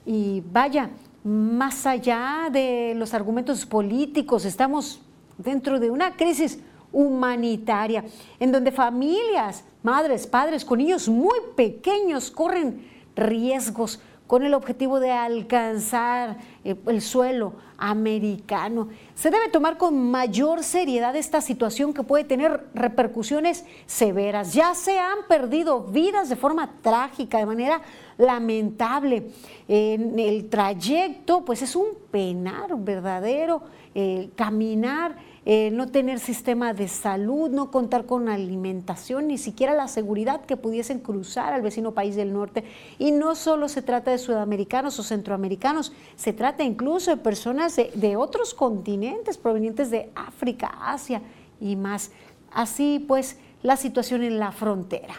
Y 0.05 0.43
vaya, 0.53 0.91
más 1.25 1.87
allá 1.87 2.49
de 2.53 2.93
los 2.95 3.15
argumentos 3.15 3.65
políticos, 3.65 4.45
estamos 4.45 5.01
dentro 5.39 5.81
de 5.81 5.91
una 5.91 6.17
crisis 6.17 6.61
humanitaria, 6.93 8.05
en 8.39 8.53
donde 8.53 8.73
familias, 8.73 9.65
madres, 9.83 10.27
padres 10.27 10.65
con 10.65 10.79
niños 10.79 11.09
muy 11.09 11.39
pequeños 11.57 12.31
corren 12.31 12.87
riesgos 13.17 14.01
con 14.31 14.45
el 14.45 14.55
objetivo 14.55 15.01
de 15.01 15.11
alcanzar 15.11 16.37
eh, 16.63 16.77
el 16.87 17.03
suelo 17.03 17.55
americano. 17.77 18.89
Se 19.17 19.29
debe 19.29 19.49
tomar 19.49 19.77
con 19.77 20.09
mayor 20.09 20.63
seriedad 20.63 21.17
esta 21.17 21.41
situación 21.41 21.93
que 21.93 22.05
puede 22.05 22.23
tener 22.23 22.69
repercusiones 22.73 23.65
severas. 23.87 24.55
Ya 24.55 24.77
se 24.77 25.01
han 25.01 25.27
perdido 25.29 25.81
vidas 25.83 26.29
de 26.29 26.37
forma 26.37 26.75
trágica, 26.81 27.39
de 27.39 27.47
manera 27.47 27.83
lamentable. 28.19 29.33
En 29.67 30.17
el 30.17 30.49
trayecto, 30.49 31.45
pues 31.45 31.63
es 31.63 31.75
un 31.75 31.89
penar 32.13 32.77
verdadero, 32.77 33.63
eh, 33.97 34.31
caminar 34.37 35.17
eh, 35.47 35.71
no 35.73 35.89
tener 35.89 36.19
sistema 36.19 36.75
de 36.75 36.87
salud, 36.89 37.49
no 37.51 37.71
contar 37.71 38.05
con 38.05 38.29
alimentación, 38.29 39.29
ni 39.29 39.39
siquiera 39.39 39.75
la 39.75 39.89
seguridad 39.89 40.45
que 40.45 40.57
pudiesen 40.57 41.01
cruzar 41.01 41.53
al 41.53 41.63
vecino 41.63 41.93
país 41.93 42.15
del 42.17 42.33
norte. 42.33 42.65
Y 42.99 43.11
no 43.11 43.35
solo 43.35 43.69
se 43.69 43.83
trata 43.83 44.11
de 44.11 44.19
sudamericanos 44.19 44.99
o 44.99 45.03
centroamericanos, 45.03 45.93
se 46.17 46.33
trata 46.33 46.63
incluso 46.63 47.11
de 47.11 47.17
personas 47.17 47.77
de, 47.77 47.91
de 47.95 48.17
otros 48.17 48.53
continentes 48.53 49.39
provenientes 49.39 49.91
de 49.91 50.11
África, 50.15 50.73
Asia 50.83 51.23
y 51.61 51.77
más. 51.77 52.11
Así 52.53 53.05
pues, 53.07 53.39
la 53.63 53.77
situación 53.77 54.23
en 54.23 54.39
la 54.39 54.53
frontera. 54.53 55.15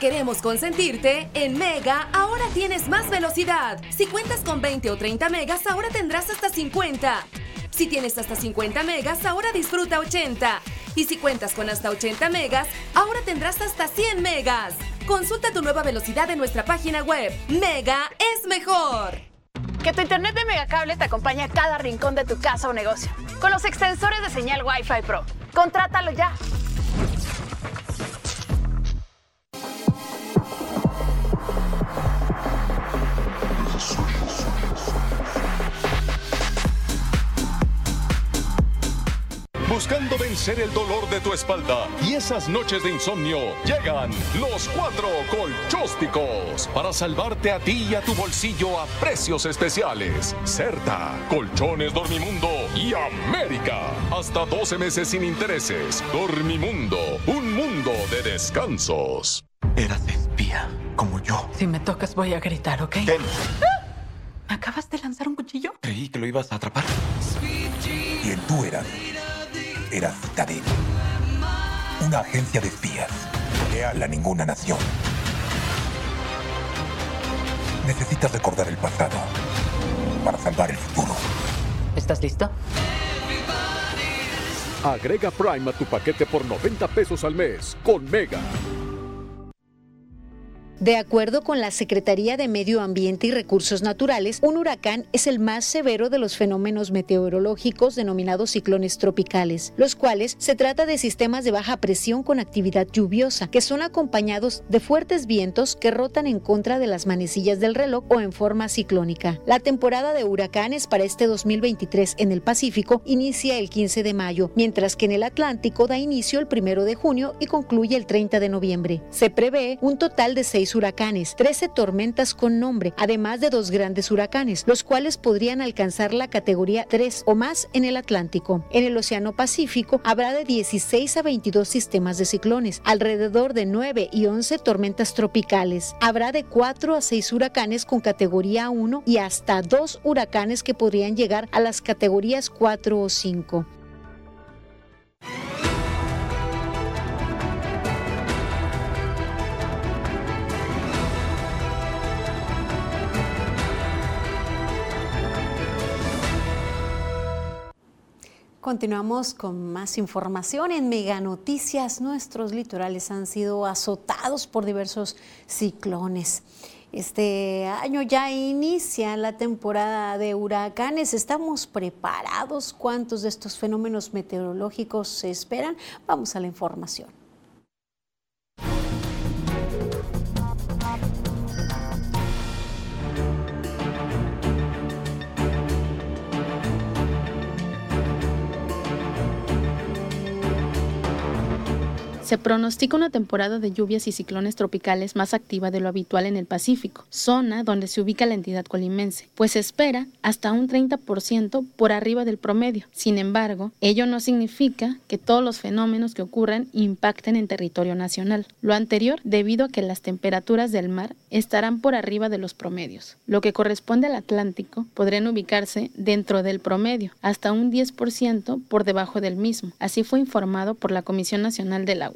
Queremos 0.00 0.42
consentirte, 0.42 1.30
en 1.32 1.56
Mega 1.56 2.08
ahora 2.12 2.44
tienes 2.52 2.86
más 2.86 3.08
velocidad. 3.08 3.80
Si 3.88 4.06
cuentas 4.06 4.40
con 4.40 4.60
20 4.60 4.90
o 4.90 4.98
30 4.98 5.30
megas, 5.30 5.66
ahora 5.66 5.88
tendrás 5.88 6.28
hasta 6.28 6.50
50. 6.50 7.26
Si 7.70 7.86
tienes 7.86 8.18
hasta 8.18 8.36
50 8.36 8.82
megas, 8.82 9.24
ahora 9.24 9.52
disfruta 9.52 9.98
80. 9.98 10.60
Y 10.96 11.04
si 11.04 11.16
cuentas 11.16 11.54
con 11.54 11.70
hasta 11.70 11.88
80 11.88 12.28
megas, 12.28 12.68
ahora 12.94 13.20
tendrás 13.24 13.62
hasta 13.62 13.88
100 13.88 14.20
megas. 14.20 14.74
Consulta 15.06 15.50
tu 15.50 15.62
nueva 15.62 15.82
velocidad 15.82 16.28
en 16.28 16.38
nuestra 16.38 16.66
página 16.66 17.02
web. 17.02 17.32
Mega 17.48 18.10
es 18.18 18.46
mejor. 18.46 19.18
Que 19.82 19.94
tu 19.94 20.02
internet 20.02 20.34
de 20.34 20.44
Megacable 20.44 20.96
te 20.98 21.04
acompañe 21.04 21.42
a 21.42 21.48
cada 21.48 21.78
rincón 21.78 22.14
de 22.14 22.24
tu 22.24 22.38
casa 22.38 22.68
o 22.68 22.74
negocio. 22.74 23.10
Con 23.40 23.50
los 23.50 23.64
extensores 23.64 24.20
de 24.20 24.28
señal 24.28 24.62
Wi-Fi 24.62 25.06
Pro. 25.06 25.24
Contrátalo 25.54 26.10
ya. 26.10 26.34
Buscando 39.76 40.16
vencer 40.16 40.58
el 40.58 40.72
dolor 40.72 41.06
de 41.10 41.20
tu 41.20 41.34
espalda 41.34 41.86
y 42.02 42.14
esas 42.14 42.48
noches 42.48 42.82
de 42.82 42.92
insomnio, 42.92 43.38
llegan 43.66 44.10
los 44.40 44.70
cuatro 44.70 45.06
colchósticos 45.30 46.66
para 46.72 46.94
salvarte 46.94 47.52
a 47.52 47.58
ti 47.58 47.86
y 47.90 47.94
a 47.94 48.00
tu 48.00 48.14
bolsillo 48.14 48.80
a 48.80 48.86
precios 48.98 49.44
especiales. 49.44 50.34
Certa, 50.44 51.14
Colchones 51.28 51.92
Dormimundo 51.92 52.48
y 52.74 52.94
América. 52.94 53.90
Hasta 54.10 54.46
12 54.46 54.78
meses 54.78 55.08
sin 55.08 55.22
intereses. 55.22 56.02
Dormimundo, 56.10 57.20
un 57.26 57.52
mundo 57.52 57.92
de 58.10 58.22
descansos. 58.22 59.44
Eras 59.76 60.08
espía, 60.08 60.70
como 60.96 61.20
yo. 61.20 61.50
Si 61.52 61.66
me 61.66 61.80
tocas 61.80 62.14
voy 62.14 62.32
a 62.32 62.40
gritar, 62.40 62.82
¿ok? 62.82 62.94
Ten. 63.04 63.20
¿Me 64.48 64.54
acabas 64.54 64.88
de 64.88 64.96
lanzar 65.00 65.28
un 65.28 65.36
cuchillo? 65.36 65.74
Creí 65.82 66.08
que 66.08 66.18
lo 66.18 66.24
ibas 66.24 66.50
a 66.50 66.54
atrapar. 66.54 66.84
¿Quién 68.22 68.40
tú 68.48 68.64
eras? 68.64 68.86
Era 69.96 70.12
Citadel. 70.12 70.60
Una 72.04 72.18
agencia 72.18 72.60
de 72.60 72.68
espías. 72.68 73.08
Leal 73.72 74.02
a 74.02 74.06
ninguna 74.06 74.44
nación. 74.44 74.76
Necesitas 77.86 78.30
recordar 78.30 78.68
el 78.68 78.76
pasado 78.76 79.16
para 80.22 80.36
salvar 80.36 80.70
el 80.70 80.76
futuro. 80.76 81.16
¿Estás 81.96 82.22
listo? 82.22 82.50
Agrega 84.84 85.30
Prime 85.30 85.70
a 85.70 85.72
tu 85.72 85.86
paquete 85.86 86.26
por 86.26 86.44
90 86.44 86.88
pesos 86.88 87.24
al 87.24 87.34
mes 87.34 87.74
con 87.82 88.04
Mega. 88.10 88.40
De 90.78 90.98
acuerdo 90.98 91.40
con 91.40 91.62
la 91.62 91.70
Secretaría 91.70 92.36
de 92.36 92.48
Medio 92.48 92.82
Ambiente 92.82 93.28
y 93.28 93.30
Recursos 93.30 93.80
Naturales, 93.80 94.40
un 94.42 94.58
huracán 94.58 95.06
es 95.14 95.26
el 95.26 95.38
más 95.38 95.64
severo 95.64 96.10
de 96.10 96.18
los 96.18 96.36
fenómenos 96.36 96.90
meteorológicos 96.90 97.94
denominados 97.94 98.50
ciclones 98.50 98.98
tropicales, 98.98 99.72
los 99.78 99.96
cuales 99.96 100.36
se 100.38 100.54
trata 100.54 100.84
de 100.84 100.98
sistemas 100.98 101.44
de 101.44 101.50
baja 101.50 101.78
presión 101.78 102.22
con 102.22 102.40
actividad 102.40 102.86
lluviosa, 102.92 103.46
que 103.46 103.62
son 103.62 103.80
acompañados 103.80 104.64
de 104.68 104.80
fuertes 104.80 105.26
vientos 105.26 105.76
que 105.76 105.90
rotan 105.90 106.26
en 106.26 106.40
contra 106.40 106.78
de 106.78 106.86
las 106.86 107.06
manecillas 107.06 107.58
del 107.58 107.74
reloj 107.74 108.04
o 108.10 108.20
en 108.20 108.32
forma 108.32 108.68
ciclónica. 108.68 109.40
La 109.46 109.60
temporada 109.60 110.12
de 110.12 110.24
huracanes 110.24 110.88
para 110.88 111.04
este 111.04 111.26
2023 111.26 112.16
en 112.18 112.32
el 112.32 112.42
Pacífico 112.42 113.00
inicia 113.06 113.58
el 113.58 113.70
15 113.70 114.02
de 114.02 114.12
mayo, 114.12 114.50
mientras 114.54 114.94
que 114.94 115.06
en 115.06 115.12
el 115.12 115.22
Atlántico 115.22 115.86
da 115.86 115.96
inicio 115.96 116.38
el 116.38 116.48
1 116.52 116.84
de 116.84 116.94
junio 116.96 117.34
y 117.40 117.46
concluye 117.46 117.96
el 117.96 118.04
30 118.04 118.40
de 118.40 118.50
noviembre. 118.50 119.02
Se 119.08 119.30
prevé 119.30 119.78
un 119.80 119.96
total 119.96 120.34
de 120.34 120.44
seis 120.44 120.65
seis 120.66 120.74
huracanes, 120.74 121.36
13 121.36 121.68
tormentas 121.68 122.34
con 122.34 122.58
nombre, 122.58 122.92
además 122.96 123.40
de 123.40 123.50
dos 123.50 123.70
grandes 123.70 124.10
huracanes, 124.10 124.64
los 124.66 124.82
cuales 124.82 125.16
podrían 125.16 125.60
alcanzar 125.60 126.12
la 126.12 126.26
categoría 126.26 126.86
3 126.88 127.22
o 127.24 127.36
más 127.36 127.68
en 127.72 127.84
el 127.84 127.96
Atlántico. 127.96 128.64
En 128.72 128.82
el 128.82 128.96
Océano 128.96 129.36
Pacífico 129.36 130.00
habrá 130.02 130.32
de 130.32 130.42
16 130.42 131.18
a 131.18 131.22
22 131.22 131.68
sistemas 131.68 132.18
de 132.18 132.24
ciclones, 132.24 132.82
alrededor 132.84 133.54
de 133.54 133.64
9 133.64 134.08
y 134.10 134.26
11 134.26 134.58
tormentas 134.58 135.14
tropicales. 135.14 135.94
Habrá 136.00 136.32
de 136.32 136.42
4 136.42 136.96
a 136.96 137.00
6 137.00 137.32
huracanes 137.32 137.84
con 137.84 138.00
categoría 138.00 138.68
1 138.68 139.04
y 139.06 139.18
hasta 139.18 139.62
2 139.62 140.00
huracanes 140.02 140.64
que 140.64 140.74
podrían 140.74 141.14
llegar 141.14 141.48
a 141.52 141.60
las 141.60 141.80
categorías 141.80 142.50
4 142.50 143.00
o 143.00 143.08
5. 143.08 143.66
Continuamos 158.66 159.32
con 159.32 159.72
más 159.72 159.96
información 159.96 160.72
en 160.72 160.88
Mega 160.88 161.20
Noticias. 161.20 162.00
Nuestros 162.00 162.52
litorales 162.52 163.12
han 163.12 163.28
sido 163.28 163.64
azotados 163.64 164.48
por 164.48 164.64
diversos 164.64 165.16
ciclones. 165.46 166.42
Este 166.90 167.66
año 167.68 168.02
ya 168.02 168.32
inicia 168.32 169.16
la 169.16 169.36
temporada 169.36 170.18
de 170.18 170.34
huracanes. 170.34 171.14
¿Estamos 171.14 171.68
preparados? 171.68 172.72
¿Cuántos 172.72 173.22
de 173.22 173.28
estos 173.28 173.56
fenómenos 173.56 174.12
meteorológicos 174.12 175.06
se 175.06 175.30
esperan? 175.30 175.76
Vamos 176.04 176.34
a 176.34 176.40
la 176.40 176.48
información. 176.48 177.25
Se 192.26 192.38
pronostica 192.38 192.96
una 192.96 193.10
temporada 193.10 193.60
de 193.60 193.70
lluvias 193.70 194.08
y 194.08 194.12
ciclones 194.12 194.56
tropicales 194.56 195.14
más 195.14 195.32
activa 195.32 195.70
de 195.70 195.78
lo 195.78 195.86
habitual 195.86 196.26
en 196.26 196.36
el 196.36 196.44
Pacífico, 196.44 197.04
zona 197.08 197.62
donde 197.62 197.86
se 197.86 198.00
ubica 198.00 198.26
la 198.26 198.34
entidad 198.34 198.64
colimense, 198.64 199.28
pues 199.36 199.52
se 199.52 199.60
espera 199.60 200.08
hasta 200.22 200.50
un 200.50 200.68
30% 200.68 201.64
por 201.76 201.92
arriba 201.92 202.24
del 202.24 202.36
promedio. 202.36 202.86
Sin 202.90 203.18
embargo, 203.18 203.70
ello 203.80 204.06
no 204.06 204.18
significa 204.18 204.96
que 205.06 205.18
todos 205.18 205.40
los 205.40 205.60
fenómenos 205.60 206.14
que 206.14 206.22
ocurran 206.22 206.66
impacten 206.72 207.36
en 207.36 207.46
territorio 207.46 207.94
nacional. 207.94 208.48
Lo 208.60 208.74
anterior 208.74 209.20
debido 209.22 209.66
a 209.66 209.68
que 209.68 209.82
las 209.82 210.00
temperaturas 210.00 210.72
del 210.72 210.88
mar 210.88 211.14
estarán 211.30 211.80
por 211.80 211.94
arriba 211.94 212.28
de 212.28 212.38
los 212.38 212.54
promedios. 212.54 213.18
Lo 213.28 213.40
que 213.40 213.52
corresponde 213.52 214.08
al 214.08 214.16
Atlántico 214.16 214.84
podrían 214.94 215.28
ubicarse 215.28 215.92
dentro 215.94 216.42
del 216.42 216.58
promedio, 216.58 217.12
hasta 217.22 217.52
un 217.52 217.70
10% 217.70 218.60
por 218.66 218.82
debajo 218.82 219.20
del 219.20 219.36
mismo. 219.36 219.70
Así 219.78 220.02
fue 220.02 220.18
informado 220.18 220.74
por 220.74 220.90
la 220.90 221.02
Comisión 221.02 221.40
Nacional 221.42 221.84
del 221.84 222.02
Agua. 222.02 222.15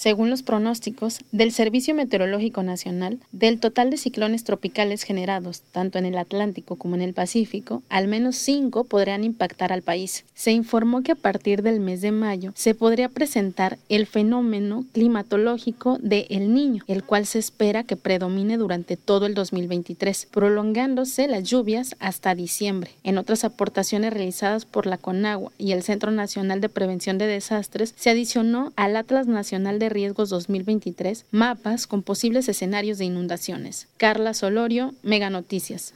Según 0.00 0.30
los 0.30 0.42
pronósticos 0.42 1.18
del 1.30 1.52
Servicio 1.52 1.94
Meteorológico 1.94 2.62
Nacional, 2.62 3.18
del 3.32 3.60
total 3.60 3.90
de 3.90 3.98
ciclones 3.98 4.44
tropicales 4.44 5.02
generados 5.02 5.60
tanto 5.72 5.98
en 5.98 6.06
el 6.06 6.16
Atlántico 6.16 6.76
como 6.76 6.94
en 6.94 7.02
el 7.02 7.12
Pacífico, 7.12 7.82
al 7.90 8.08
menos 8.08 8.36
cinco 8.36 8.84
podrían 8.84 9.24
impactar 9.24 9.74
al 9.74 9.82
país. 9.82 10.24
Se 10.32 10.52
informó 10.52 11.02
que 11.02 11.12
a 11.12 11.16
partir 11.16 11.62
del 11.62 11.80
mes 11.80 12.00
de 12.00 12.12
mayo 12.12 12.52
se 12.56 12.74
podría 12.74 13.10
presentar 13.10 13.76
el 13.90 14.06
fenómeno 14.06 14.86
climatológico 14.94 15.98
de 16.00 16.26
El 16.30 16.54
Niño, 16.54 16.82
el 16.86 17.04
cual 17.04 17.26
se 17.26 17.38
espera 17.38 17.84
que 17.84 17.96
predomine 17.96 18.56
durante 18.56 18.96
todo 18.96 19.26
el 19.26 19.34
2023, 19.34 20.28
prolongándose 20.30 21.28
las 21.28 21.44
lluvias 21.44 21.94
hasta 21.98 22.34
diciembre. 22.34 22.92
En 23.04 23.18
otras 23.18 23.44
aportaciones 23.44 24.14
realizadas 24.14 24.64
por 24.64 24.86
la 24.86 24.96
CONAGUA 24.96 25.52
y 25.58 25.72
el 25.72 25.82
Centro 25.82 26.10
Nacional 26.10 26.62
de 26.62 26.70
Prevención 26.70 27.18
de 27.18 27.26
Desastres, 27.26 27.92
se 27.98 28.08
adicionó 28.08 28.72
al 28.76 28.96
Atlas 28.96 29.26
Nacional 29.26 29.78
de 29.78 29.89
Riesgos 29.90 30.30
2023 30.30 31.26
mapas 31.30 31.86
con 31.86 32.02
posibles 32.02 32.48
escenarios 32.48 32.98
de 32.98 33.04
inundaciones. 33.04 33.88
Carla 33.98 34.32
Solorio, 34.32 34.94
Mega 35.02 35.28
Noticias 35.30 35.94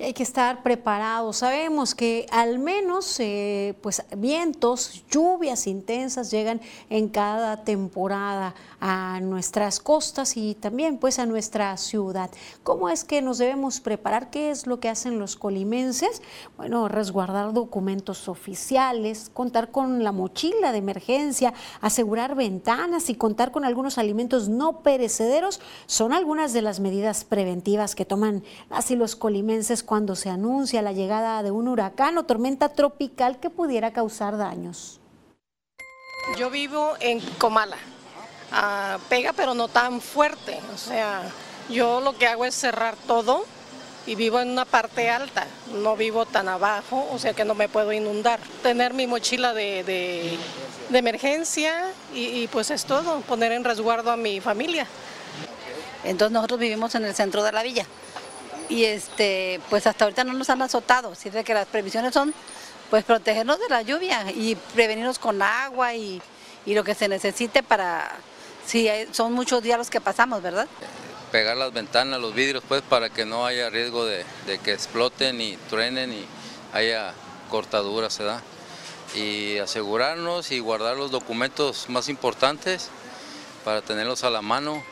hay 0.00 0.14
que 0.14 0.22
estar 0.22 0.62
preparados. 0.62 1.38
Sabemos 1.38 1.94
que 1.94 2.26
al 2.30 2.58
menos 2.58 3.20
eh, 3.20 3.74
pues 3.82 4.02
vientos, 4.16 5.04
lluvias 5.10 5.66
intensas 5.66 6.30
llegan 6.30 6.60
en 6.88 7.08
cada 7.08 7.64
temporada 7.64 8.54
a 8.80 9.20
nuestras 9.20 9.78
costas 9.78 10.36
y 10.36 10.54
también 10.54 10.96
pues 10.96 11.18
a 11.18 11.26
nuestra 11.26 11.76
ciudad. 11.76 12.30
¿Cómo 12.62 12.88
es 12.88 13.04
que 13.04 13.20
nos 13.20 13.38
debemos 13.38 13.80
preparar? 13.80 14.30
¿Qué 14.30 14.50
es 14.50 14.66
lo 14.66 14.80
que 14.80 14.88
hacen 14.88 15.18
los 15.18 15.36
colimenses? 15.36 16.22
Bueno, 16.56 16.88
resguardar 16.88 17.52
documentos 17.52 18.28
oficiales, 18.28 19.30
contar 19.34 19.70
con 19.70 20.02
la 20.02 20.12
mochila 20.12 20.72
de 20.72 20.78
emergencia, 20.78 21.52
asegurar 21.82 22.34
ventanas 22.34 23.10
y 23.10 23.14
contar 23.16 23.52
con 23.52 23.66
algunos 23.66 23.98
alimentos 23.98 24.48
no 24.48 24.80
perecederos 24.80 25.60
son 25.86 26.14
algunas 26.14 26.54
de 26.54 26.62
las 26.62 26.80
medidas 26.80 27.24
preventivas 27.24 27.94
que 27.94 28.06
toman 28.06 28.42
así 28.70 28.96
los 28.96 29.14
colimenses 29.14 29.82
cuando 29.90 30.14
se 30.14 30.30
anuncia 30.30 30.82
la 30.82 30.92
llegada 30.92 31.42
de 31.42 31.50
un 31.50 31.66
huracán 31.66 32.16
o 32.16 32.22
tormenta 32.22 32.68
tropical 32.68 33.40
que 33.40 33.50
pudiera 33.50 33.92
causar 33.92 34.36
daños. 34.36 35.00
Yo 36.38 36.48
vivo 36.48 36.94
en 37.00 37.18
Comala, 37.38 37.76
ah, 38.52 38.98
pega 39.08 39.32
pero 39.32 39.52
no 39.52 39.66
tan 39.66 40.00
fuerte, 40.00 40.60
o 40.72 40.78
sea, 40.78 41.22
yo 41.68 42.00
lo 42.00 42.16
que 42.16 42.28
hago 42.28 42.44
es 42.44 42.54
cerrar 42.54 42.94
todo 43.08 43.44
y 44.06 44.14
vivo 44.14 44.38
en 44.38 44.50
una 44.50 44.64
parte 44.64 45.10
alta, 45.10 45.48
no 45.82 45.96
vivo 45.96 46.24
tan 46.24 46.48
abajo, 46.48 47.08
o 47.10 47.18
sea 47.18 47.32
que 47.32 47.44
no 47.44 47.56
me 47.56 47.68
puedo 47.68 47.92
inundar. 47.92 48.38
Tener 48.62 48.94
mi 48.94 49.08
mochila 49.08 49.54
de, 49.54 50.38
emergencia 50.92 51.90
y, 52.14 52.26
y 52.26 52.46
pues 52.46 52.70
es 52.70 52.84
todo, 52.84 53.22
poner 53.22 53.50
en 53.50 53.64
resguardo 53.64 54.12
a 54.12 54.16
mi 54.16 54.40
familia. 54.40 54.86
Entonces 56.04 56.32
nosotros 56.32 56.60
vivimos 56.60 56.94
en 56.94 57.06
el 57.06 57.14
centro 57.16 57.42
de 57.42 57.50
la 57.50 57.64
villa 57.64 57.86
y 58.70 58.84
este, 58.84 59.60
pues 59.68 59.86
hasta 59.86 60.04
ahorita 60.04 60.24
no 60.24 60.32
nos 60.32 60.48
han 60.48 60.62
azotado, 60.62 61.14
sirve 61.14 61.44
que 61.44 61.52
las 61.52 61.66
previsiones 61.66 62.14
son 62.14 62.32
pues 62.88 63.04
protegernos 63.04 63.58
de 63.58 63.68
la 63.68 63.82
lluvia 63.82 64.30
y 64.30 64.56
prevenirnos 64.74 65.18
con 65.18 65.42
agua 65.42 65.94
y, 65.94 66.22
lo 66.66 66.84
que 66.84 66.94
se 66.94 67.08
necesite 67.08 67.64
para, 67.64 68.12
si 68.64 68.88
son 69.10 69.32
muchos 69.32 69.60
días 69.60 69.76
los 69.76 69.90
que 69.90 70.00
pasamos, 70.00 70.40
¿verdad? 70.40 70.68
Pegar 71.32 71.56
las 71.56 71.72
ventanas, 71.72 72.20
los 72.20 72.32
vidrios, 72.32 72.62
pues 72.68 72.80
para 72.82 73.08
que 73.08 73.24
no 73.24 73.44
haya 73.44 73.70
riesgo 73.70 74.04
de, 74.04 74.24
que 74.62 74.72
exploten 74.72 75.40
y 75.40 75.56
truenen 75.68 76.12
y 76.12 76.24
haya 76.72 77.12
cortaduras, 77.50 78.16
¿verdad? 78.18 78.40
Y 79.16 79.58
asegurarnos 79.58 80.52
y 80.52 80.60
guardar 80.60 80.96
los 80.96 81.10
documentos 81.10 81.88
más 81.88 82.08
importantes 82.08 82.88
para 83.64 83.82
tenerlos 83.82 84.22
a 84.22 84.30
la 84.30 84.42
mano. 84.42 84.84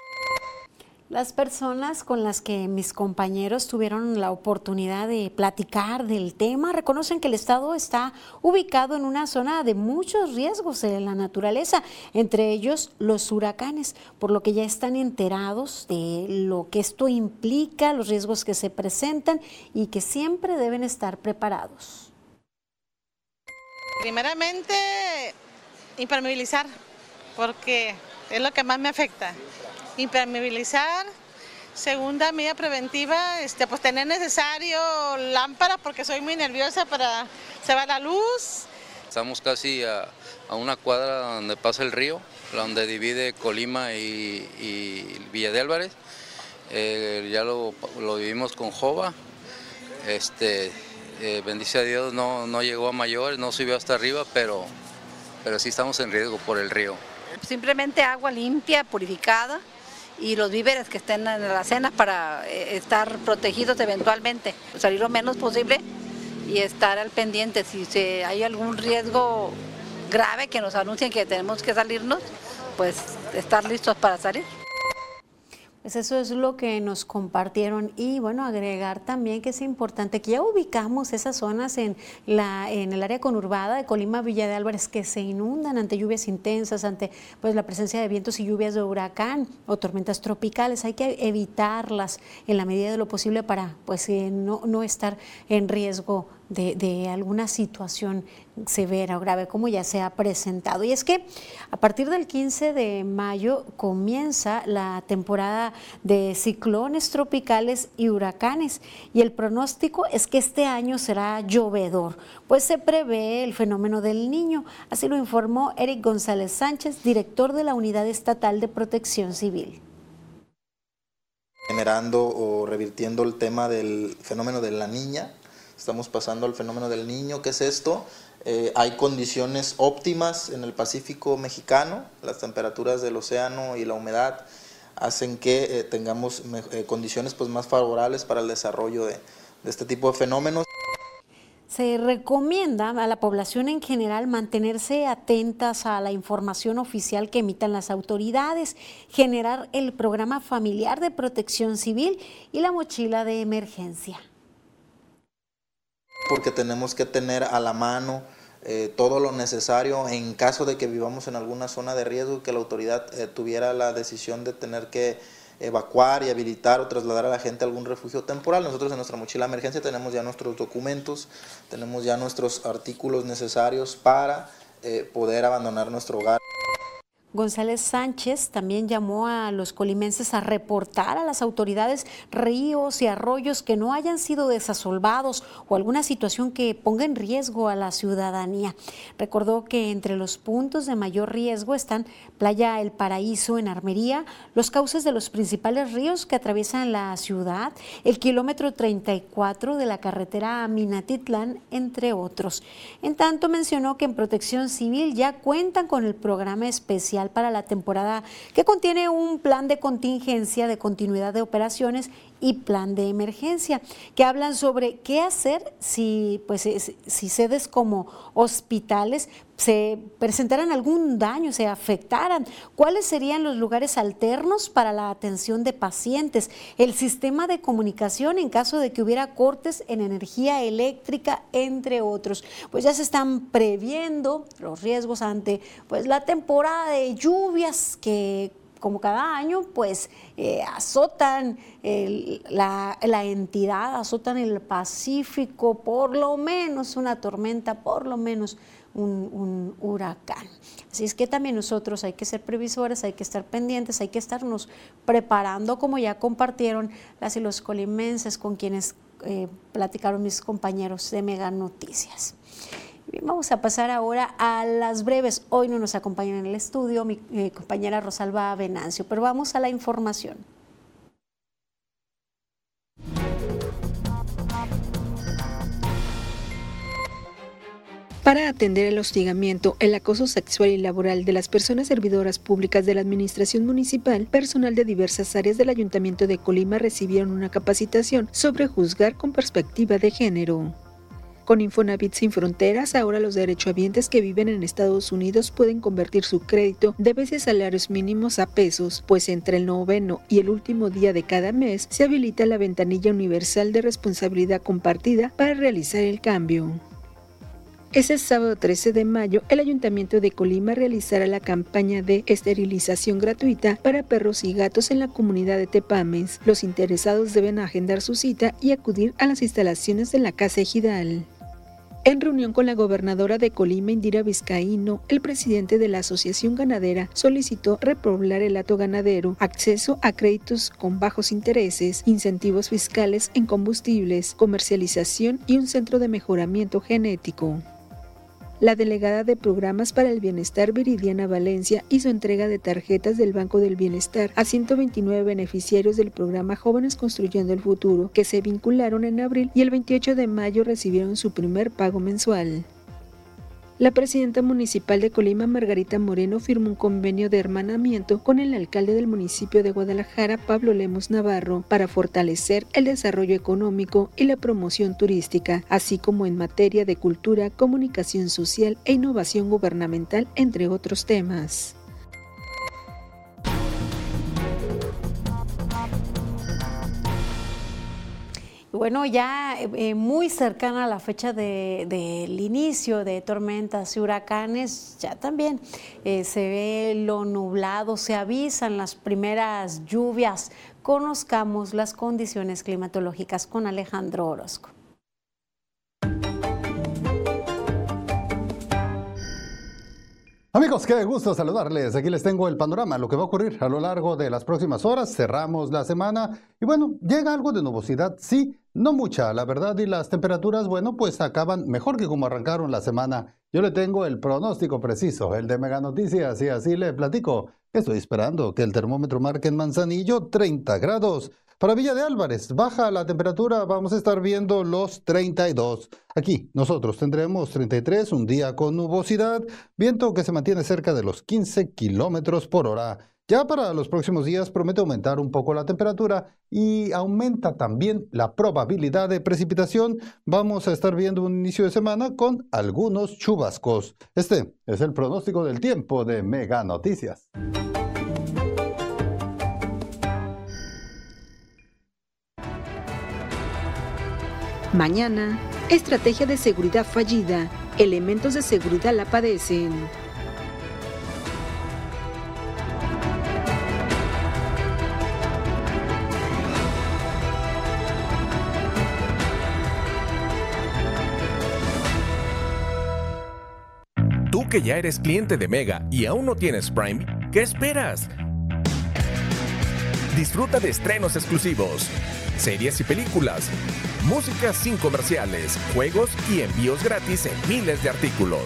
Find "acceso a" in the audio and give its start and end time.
329.41-330.13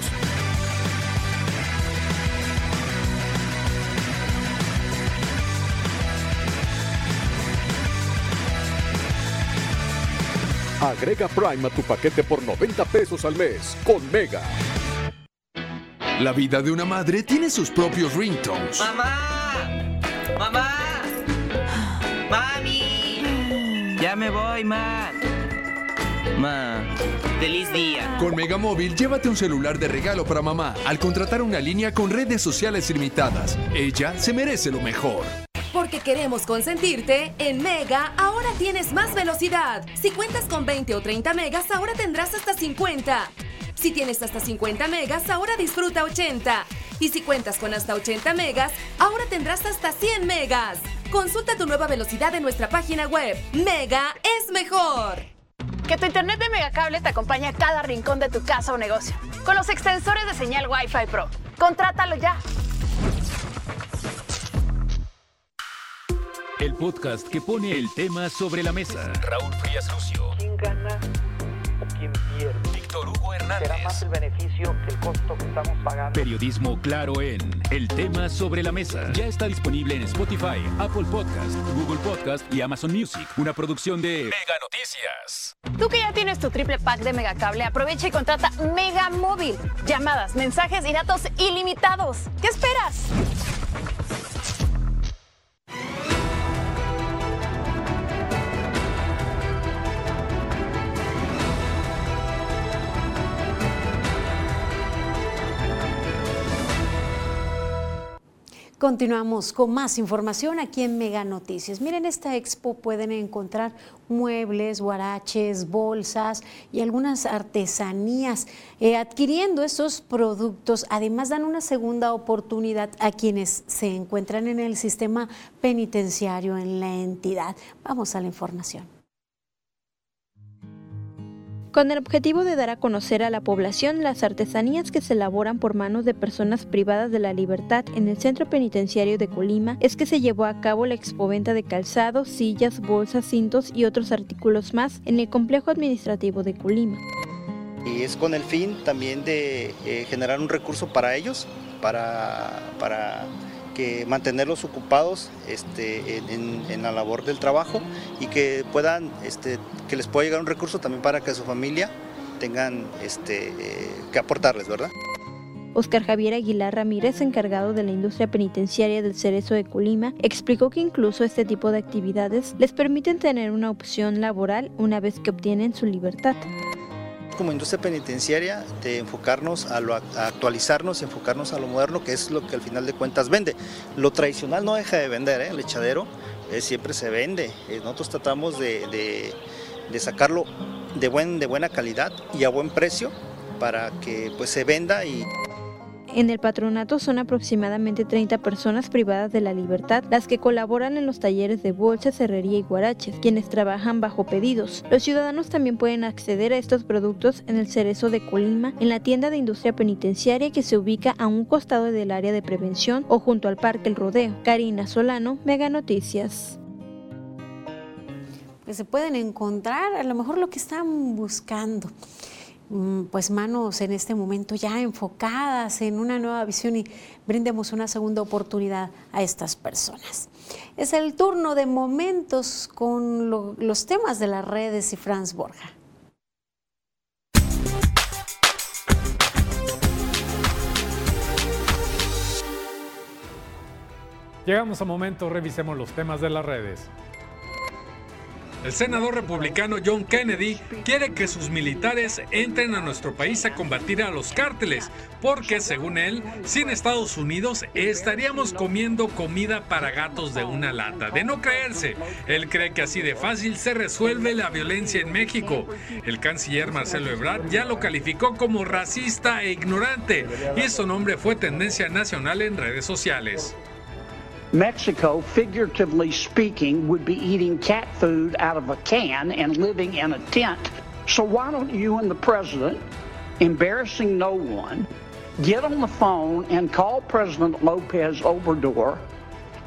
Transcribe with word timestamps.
Agrega 10.80 11.28
Prime 11.28 11.68
a 11.68 11.70
tu 11.70 11.82
paquete 11.82 12.24
por 12.24 12.42
90 12.42 12.84
pesos 12.86 13.24
al 13.24 13.36
mes 13.36 13.76
con 13.84 14.10
Mega. 14.10 14.42
La 16.22 16.32
vida 16.32 16.62
de 16.62 16.70
una 16.70 16.84
madre 16.84 17.24
tiene 17.24 17.50
sus 17.50 17.68
propios 17.68 18.14
ringtones. 18.14 18.78
¡Mamá! 18.78 19.98
¡Mamá! 20.38 21.02
¡Mami! 22.30 23.96
Ya 24.00 24.14
me 24.14 24.30
voy, 24.30 24.62
ma. 24.62 25.10
Ma, 26.38 26.84
feliz 27.40 27.72
día. 27.72 28.18
Con 28.20 28.36
Megamóvil, 28.36 28.94
llévate 28.94 29.28
un 29.28 29.34
celular 29.36 29.80
de 29.80 29.88
regalo 29.88 30.24
para 30.24 30.42
mamá 30.42 30.76
al 30.86 31.00
contratar 31.00 31.42
una 31.42 31.58
línea 31.58 31.92
con 31.92 32.08
redes 32.08 32.40
sociales 32.40 32.88
ilimitadas. 32.88 33.58
Ella 33.74 34.16
se 34.16 34.32
merece 34.32 34.70
lo 34.70 34.80
mejor. 34.80 35.24
Porque 35.72 35.98
queremos 35.98 36.46
consentirte, 36.46 37.34
en 37.38 37.60
Mega 37.64 38.12
ahora 38.16 38.50
tienes 38.58 38.92
más 38.92 39.12
velocidad. 39.12 39.84
Si 40.00 40.12
cuentas 40.12 40.44
con 40.44 40.66
20 40.66 40.94
o 40.94 41.02
30 41.02 41.34
megas, 41.34 41.68
ahora 41.72 41.94
tendrás 41.94 42.32
hasta 42.32 42.54
50. 42.54 43.28
Si 43.82 43.90
tienes 43.90 44.22
hasta 44.22 44.38
50 44.38 44.86
megas, 44.86 45.28
ahora 45.28 45.56
disfruta 45.56 46.04
80. 46.04 46.66
Y 47.00 47.08
si 47.08 47.20
cuentas 47.20 47.58
con 47.58 47.74
hasta 47.74 47.96
80 47.96 48.32
megas, 48.32 48.70
ahora 48.96 49.24
tendrás 49.28 49.66
hasta 49.66 49.90
100 49.90 50.24
megas. 50.24 50.78
Consulta 51.10 51.56
tu 51.56 51.66
nueva 51.66 51.88
velocidad 51.88 52.32
en 52.36 52.44
nuestra 52.44 52.68
página 52.68 53.08
web. 53.08 53.36
Mega 53.52 54.14
es 54.22 54.52
mejor. 54.52 55.16
Que 55.88 55.96
tu 55.96 56.06
internet 56.06 56.38
de 56.38 56.48
Megacable 56.50 57.00
te 57.00 57.08
acompañe 57.08 57.48
a 57.48 57.52
cada 57.52 57.82
rincón 57.82 58.20
de 58.20 58.28
tu 58.28 58.44
casa 58.44 58.72
o 58.72 58.78
negocio. 58.78 59.16
Con 59.44 59.56
los 59.56 59.68
extensores 59.68 60.26
de 60.26 60.34
señal 60.34 60.68
Wi-Fi 60.68 61.06
Pro. 61.10 61.28
Contrátalo 61.58 62.14
ya. 62.14 62.36
El 66.60 66.74
podcast 66.74 67.26
que 67.26 67.40
pone 67.40 67.72
el 67.72 67.92
tema 67.94 68.28
sobre 68.28 68.62
la 68.62 68.70
mesa. 68.70 69.12
Raúl 69.22 69.52
Frías 69.54 69.90
Lucio. 69.92 70.30
¿Quién 70.38 70.56
gana 70.56 71.00
o 71.80 71.98
quién 71.98 72.12
pierde? 72.38 72.61
Hernández. 73.42 73.68
Será 73.68 73.84
más 73.84 74.02
el 74.02 74.08
beneficio 74.08 74.76
que 74.86 74.94
el 74.94 75.00
costo 75.00 75.36
que 75.36 75.44
estamos 75.44 75.76
pagando. 75.84 76.12
Periodismo 76.12 76.80
claro 76.80 77.20
en 77.20 77.40
El 77.70 77.88
tema 77.88 78.28
sobre 78.28 78.62
la 78.62 78.72
mesa. 78.72 79.12
Ya 79.12 79.26
está 79.26 79.46
disponible 79.46 79.94
en 79.96 80.02
Spotify, 80.02 80.62
Apple 80.78 81.04
Podcast, 81.10 81.54
Google 81.74 81.98
Podcast 81.98 82.52
y 82.52 82.60
Amazon 82.60 82.92
Music. 82.92 83.26
Una 83.36 83.52
producción 83.52 84.00
de 84.00 84.24
Mega 84.24 84.54
Noticias. 84.60 85.56
Tú 85.78 85.88
que 85.88 85.98
ya 85.98 86.12
tienes 86.12 86.38
tu 86.38 86.50
triple 86.50 86.78
pack 86.78 87.00
de 87.00 87.12
Megacable, 87.12 87.64
aprovecha 87.64 88.08
y 88.08 88.10
contrata 88.10 88.50
Mega 88.74 89.10
Móvil. 89.10 89.56
Llamadas, 89.86 90.34
mensajes 90.34 90.84
y 90.86 90.92
datos 90.92 91.22
ilimitados. 91.38 92.18
¿Qué 92.40 92.48
esperas? 92.48 93.06
Continuamos 108.82 109.52
con 109.52 109.70
más 109.70 109.96
información 109.96 110.58
aquí 110.58 110.82
en 110.82 110.98
Mega 110.98 111.22
Noticias. 111.22 111.80
Miren, 111.80 112.04
esta 112.04 112.34
expo 112.34 112.74
pueden 112.74 113.12
encontrar 113.12 113.70
muebles, 114.08 114.80
guaraches, 114.80 115.70
bolsas 115.70 116.42
y 116.72 116.80
algunas 116.80 117.24
artesanías. 117.24 118.48
Eh, 118.80 118.96
adquiriendo 118.96 119.62
esos 119.62 120.00
productos, 120.00 120.84
además 120.90 121.28
dan 121.28 121.44
una 121.44 121.60
segunda 121.60 122.12
oportunidad 122.12 122.90
a 122.98 123.12
quienes 123.12 123.62
se 123.68 123.94
encuentran 123.94 124.48
en 124.48 124.58
el 124.58 124.76
sistema 124.76 125.28
penitenciario 125.60 126.58
en 126.58 126.80
la 126.80 126.92
entidad. 126.92 127.54
Vamos 127.84 128.16
a 128.16 128.20
la 128.20 128.26
información. 128.26 129.01
Con 131.72 131.90
el 131.90 131.98
objetivo 131.98 132.44
de 132.44 132.54
dar 132.54 132.68
a 132.68 132.76
conocer 132.76 133.22
a 133.22 133.30
la 133.30 133.40
población 133.40 134.02
las 134.02 134.22
artesanías 134.22 134.92
que 134.92 135.00
se 135.00 135.14
elaboran 135.14 135.58
por 135.58 135.74
manos 135.74 136.04
de 136.04 136.12
personas 136.12 136.66
privadas 136.66 137.10
de 137.10 137.18
la 137.18 137.32
libertad 137.32 137.84
en 137.96 138.08
el 138.08 138.18
centro 138.18 138.48
penitenciario 138.48 139.16
de 139.16 139.26
Colima, 139.26 139.78
es 139.80 139.96
que 139.96 140.04
se 140.04 140.20
llevó 140.20 140.44
a 140.44 140.60
cabo 140.60 140.84
la 140.84 140.94
expoventa 140.94 141.54
de 141.54 141.62
calzados, 141.62 142.28
sillas, 142.28 142.80
bolsas, 142.80 143.24
cintos 143.24 143.72
y 143.74 143.86
otros 143.86 144.12
artículos 144.12 144.74
más 144.74 145.00
en 145.06 145.18
el 145.18 145.30
complejo 145.30 145.70
administrativo 145.70 146.42
de 146.42 146.54
Colima. 146.54 146.98
Y 147.86 148.02
es 148.02 148.16
con 148.16 148.34
el 148.34 148.42
fin 148.42 148.76
también 148.84 149.24
de 149.24 149.74
eh, 149.86 150.06
generar 150.08 150.40
un 150.40 150.50
recurso 150.50 150.92
para 150.92 151.16
ellos, 151.16 151.48
para, 151.80 152.62
para 152.78 153.26
que 153.74 154.06
mantenerlos 154.06 154.64
ocupados 154.64 155.30
este, 155.48 156.18
en, 156.18 156.82
la 156.82 156.92
labor 156.92 157.24
del 157.24 157.38
trabajo 157.38 157.80
y 158.20 158.26
que 158.26 158.64
puedan, 158.72 159.10
este, 159.24 159.58
que 159.88 159.96
les 159.96 160.06
pueda 160.06 160.24
llegar 160.24 160.40
un 160.40 160.46
recurso 160.46 160.78
también 160.78 161.02
para 161.02 161.20
que 161.20 161.34
su 161.34 161.44
familia 161.44 161.90
tengan 162.40 162.84
este, 163.02 163.48
eh, 163.48 163.88
que 164.12 164.18
aportarles, 164.18 164.68
¿verdad? 164.68 164.90
Oscar 165.74 166.04
Javier 166.04 166.34
Aguilar 166.34 166.74
Ramírez, 166.74 167.20
encargado 167.22 167.72
de 167.72 167.82
la 167.82 167.92
industria 167.92 168.30
penitenciaria 168.30 169.00
del 169.00 169.14
Cerezo 169.14 169.54
de 169.54 169.64
Colima, 169.64 170.12
explicó 170.20 170.68
que 170.68 170.80
incluso 170.80 171.24
este 171.24 171.44
tipo 171.44 171.70
de 171.70 171.78
actividades 171.78 172.54
les 172.58 172.72
permiten 172.72 173.18
tener 173.18 173.50
una 173.52 173.70
opción 173.70 174.20
laboral 174.20 174.70
una 174.76 175.00
vez 175.00 175.18
que 175.20 175.30
obtienen 175.30 175.74
su 175.74 175.86
libertad 175.86 176.36
como 177.34 177.52
industria 177.52 177.80
penitenciaria 177.80 178.64
de 178.82 178.98
enfocarnos 178.98 179.66
a, 179.66 179.80
lo, 179.80 179.94
actualizarnos 179.94 181.00
y 181.00 181.04
enfocarnos 181.04 181.52
a 181.52 181.58
lo 181.58 181.66
moderno, 181.66 182.02
que 182.04 182.12
es 182.12 182.30
lo 182.30 182.46
que 182.46 182.54
al 182.54 182.62
final 182.62 182.86
de 182.86 182.92
cuentas 182.92 183.28
vende. 183.28 183.56
Lo 183.96 184.10
tradicional 184.10 184.64
no 184.64 184.74
deja 184.74 184.96
de 184.96 185.08
vender, 185.08 185.40
¿eh? 185.40 185.48
el 185.48 185.60
echadero 185.60 186.06
eh, 186.50 186.60
siempre 186.60 186.94
se 186.94 187.10
vende. 187.10 187.50
Eh, 187.68 187.80
nosotros 187.82 188.10
tratamos 188.10 188.58
de, 188.58 189.32
de 189.90 190.00
sacarlo 190.00 190.44
de, 190.94 191.08
buen, 191.08 191.38
de 191.38 191.46
buena 191.46 191.68
calidad 191.68 192.12
y 192.34 192.44
a 192.44 192.48
buen 192.48 192.70
precio 192.70 193.10
para 193.58 193.90
que 194.00 194.32
pues 194.36 194.50
se 194.50 194.64
venda 194.64 195.04
y 195.04 195.24
en 196.14 196.30
el 196.30 196.38
patronato 196.38 196.98
son 196.98 197.18
aproximadamente 197.18 198.04
30 198.04 198.38
personas 198.38 198.90
privadas 198.90 199.32
de 199.32 199.40
la 199.40 199.52
libertad 199.52 200.04
las 200.10 200.26
que 200.26 200.38
colaboran 200.38 200.96
en 200.96 201.06
los 201.06 201.20
talleres 201.20 201.62
de 201.62 201.72
bolsa, 201.72 202.12
cerrería 202.12 202.58
y 202.58 202.62
guaraches, 202.62 203.16
quienes 203.20 203.48
trabajan 203.48 204.00
bajo 204.00 204.24
pedidos. 204.24 204.84
Los 204.90 205.02
ciudadanos 205.02 205.48
también 205.48 205.78
pueden 205.78 206.04
acceder 206.04 206.52
a 206.52 206.58
estos 206.58 206.84
productos 206.84 207.42
en 207.46 207.56
el 207.56 207.66
Cerezo 207.66 208.10
de 208.10 208.24
Colima, 208.24 208.74
en 208.80 208.88
la 208.88 209.00
tienda 209.00 209.30
de 209.30 209.36
industria 209.36 209.74
penitenciaria 209.74 210.50
que 210.50 210.62
se 210.62 210.76
ubica 210.76 211.14
a 211.18 211.26
un 211.26 211.44
costado 211.44 211.84
del 211.84 212.10
área 212.10 212.32
de 212.32 212.42
prevención 212.42 213.04
o 213.08 213.18
junto 213.18 213.48
al 213.48 213.56
Parque 213.56 213.88
El 213.88 213.96
Rodeo. 213.96 214.34
Karina 214.44 214.86
Solano, 214.86 215.38
Mega 215.44 215.68
Noticias 215.68 216.58
que 218.64 218.74
se 218.74 218.84
pueden 218.84 219.16
encontrar 219.16 219.94
a 219.94 220.02
lo 220.04 220.14
mejor 220.14 220.38
lo 220.38 220.48
que 220.48 220.58
están 220.58 221.16
buscando. 221.16 221.90
Mm, 222.72 223.04
pues 223.10 223.30
manos 223.30 223.82
en 223.82 223.92
este 223.92 224.14
momento 224.14 224.54
ya 224.54 224.80
enfocadas 224.80 225.82
en 225.82 225.98
una 225.98 226.18
nueva 226.18 226.42
visión 226.46 226.74
y 226.74 226.86
brindemos 227.26 227.70
una 227.74 227.86
segunda 227.86 228.22
oportunidad 228.22 228.88
a 229.12 229.22
estas 229.22 229.56
personas. 229.56 230.30
Es 230.78 230.94
el 230.94 231.12
turno 231.12 231.54
de 231.54 231.66
momentos 231.66 232.70
con 232.74 233.28
los 233.28 233.84
temas 233.84 234.18
de 234.18 234.26
las 234.26 234.42
redes 234.46 234.90
y 234.94 234.96
Franz 234.96 235.34
Borja. 235.34 235.70
Llegamos 244.46 244.80
a 244.80 244.86
momento, 244.86 245.28
revisemos 245.28 245.76
los 245.76 245.90
temas 245.90 246.22
de 246.22 246.30
las 246.30 246.46
redes. 246.46 246.88
El 248.64 248.72
senador 248.72 249.16
republicano 249.16 249.78
John 249.84 250.04
Kennedy 250.04 250.56
quiere 250.84 251.12
que 251.12 251.26
sus 251.26 251.50
militares 251.50 252.22
entren 252.30 252.76
a 252.76 252.80
nuestro 252.80 253.12
país 253.12 253.44
a 253.44 253.54
combatir 253.54 254.02
a 254.02 254.12
los 254.12 254.32
cárteles, 254.32 254.88
porque 255.20 255.60
según 255.60 255.98
él, 255.98 256.22
sin 256.44 256.70
Estados 256.70 257.16
Unidos 257.16 257.64
estaríamos 257.74 258.52
comiendo 258.52 259.08
comida 259.08 259.64
para 259.64 259.90
gatos 259.90 260.32
de 260.34 260.44
una 260.44 260.72
lata. 260.72 261.10
De 261.10 261.24
no 261.24 261.42
creerse, 261.42 261.96
él 262.28 262.48
cree 262.48 262.72
que 262.72 262.82
así 262.82 263.02
de 263.02 263.16
fácil 263.16 263.56
se 263.56 263.74
resuelve 263.74 264.32
la 264.32 264.50
violencia 264.50 265.00
en 265.00 265.10
México. 265.10 265.66
El 266.06 266.20
canciller 266.20 266.70
Marcelo 266.70 267.10
Ebrard 267.10 267.50
ya 267.50 267.64
lo 267.64 267.80
calificó 267.80 268.36
como 268.36 268.64
racista 268.64 269.42
e 269.42 269.50
ignorante 269.50 270.26
y 270.56 270.68
su 270.68 270.86
nombre 270.86 271.16
fue 271.16 271.34
tendencia 271.34 271.88
nacional 271.88 272.42
en 272.42 272.56
redes 272.56 272.84
sociales. 272.84 273.56
Mexico, 274.54 275.22
figuratively 275.22 276.10
speaking, 276.10 276.86
would 276.86 277.06
be 277.06 277.14
eating 277.14 277.56
cat 277.56 277.88
food 277.96 278.36
out 278.38 278.58
of 278.58 278.68
a 278.68 278.76
can 278.76 279.32
and 279.32 279.56
living 279.56 279.94
in 279.94 280.12
a 280.12 280.18
tent. 280.26 280.70
So 281.08 281.24
why 281.24 281.50
don't 281.50 281.72
you 281.72 281.98
and 281.98 282.10
the 282.10 282.14
president, 282.14 282.78
embarrassing 283.40 284.18
no 284.18 284.34
one, 284.34 284.86
get 285.42 285.64
on 285.64 285.80
the 285.80 285.88
phone 285.88 286.44
and 286.50 286.70
call 286.70 287.00
President 287.00 287.64
Lopez 287.64 288.20
Obrador 288.20 288.98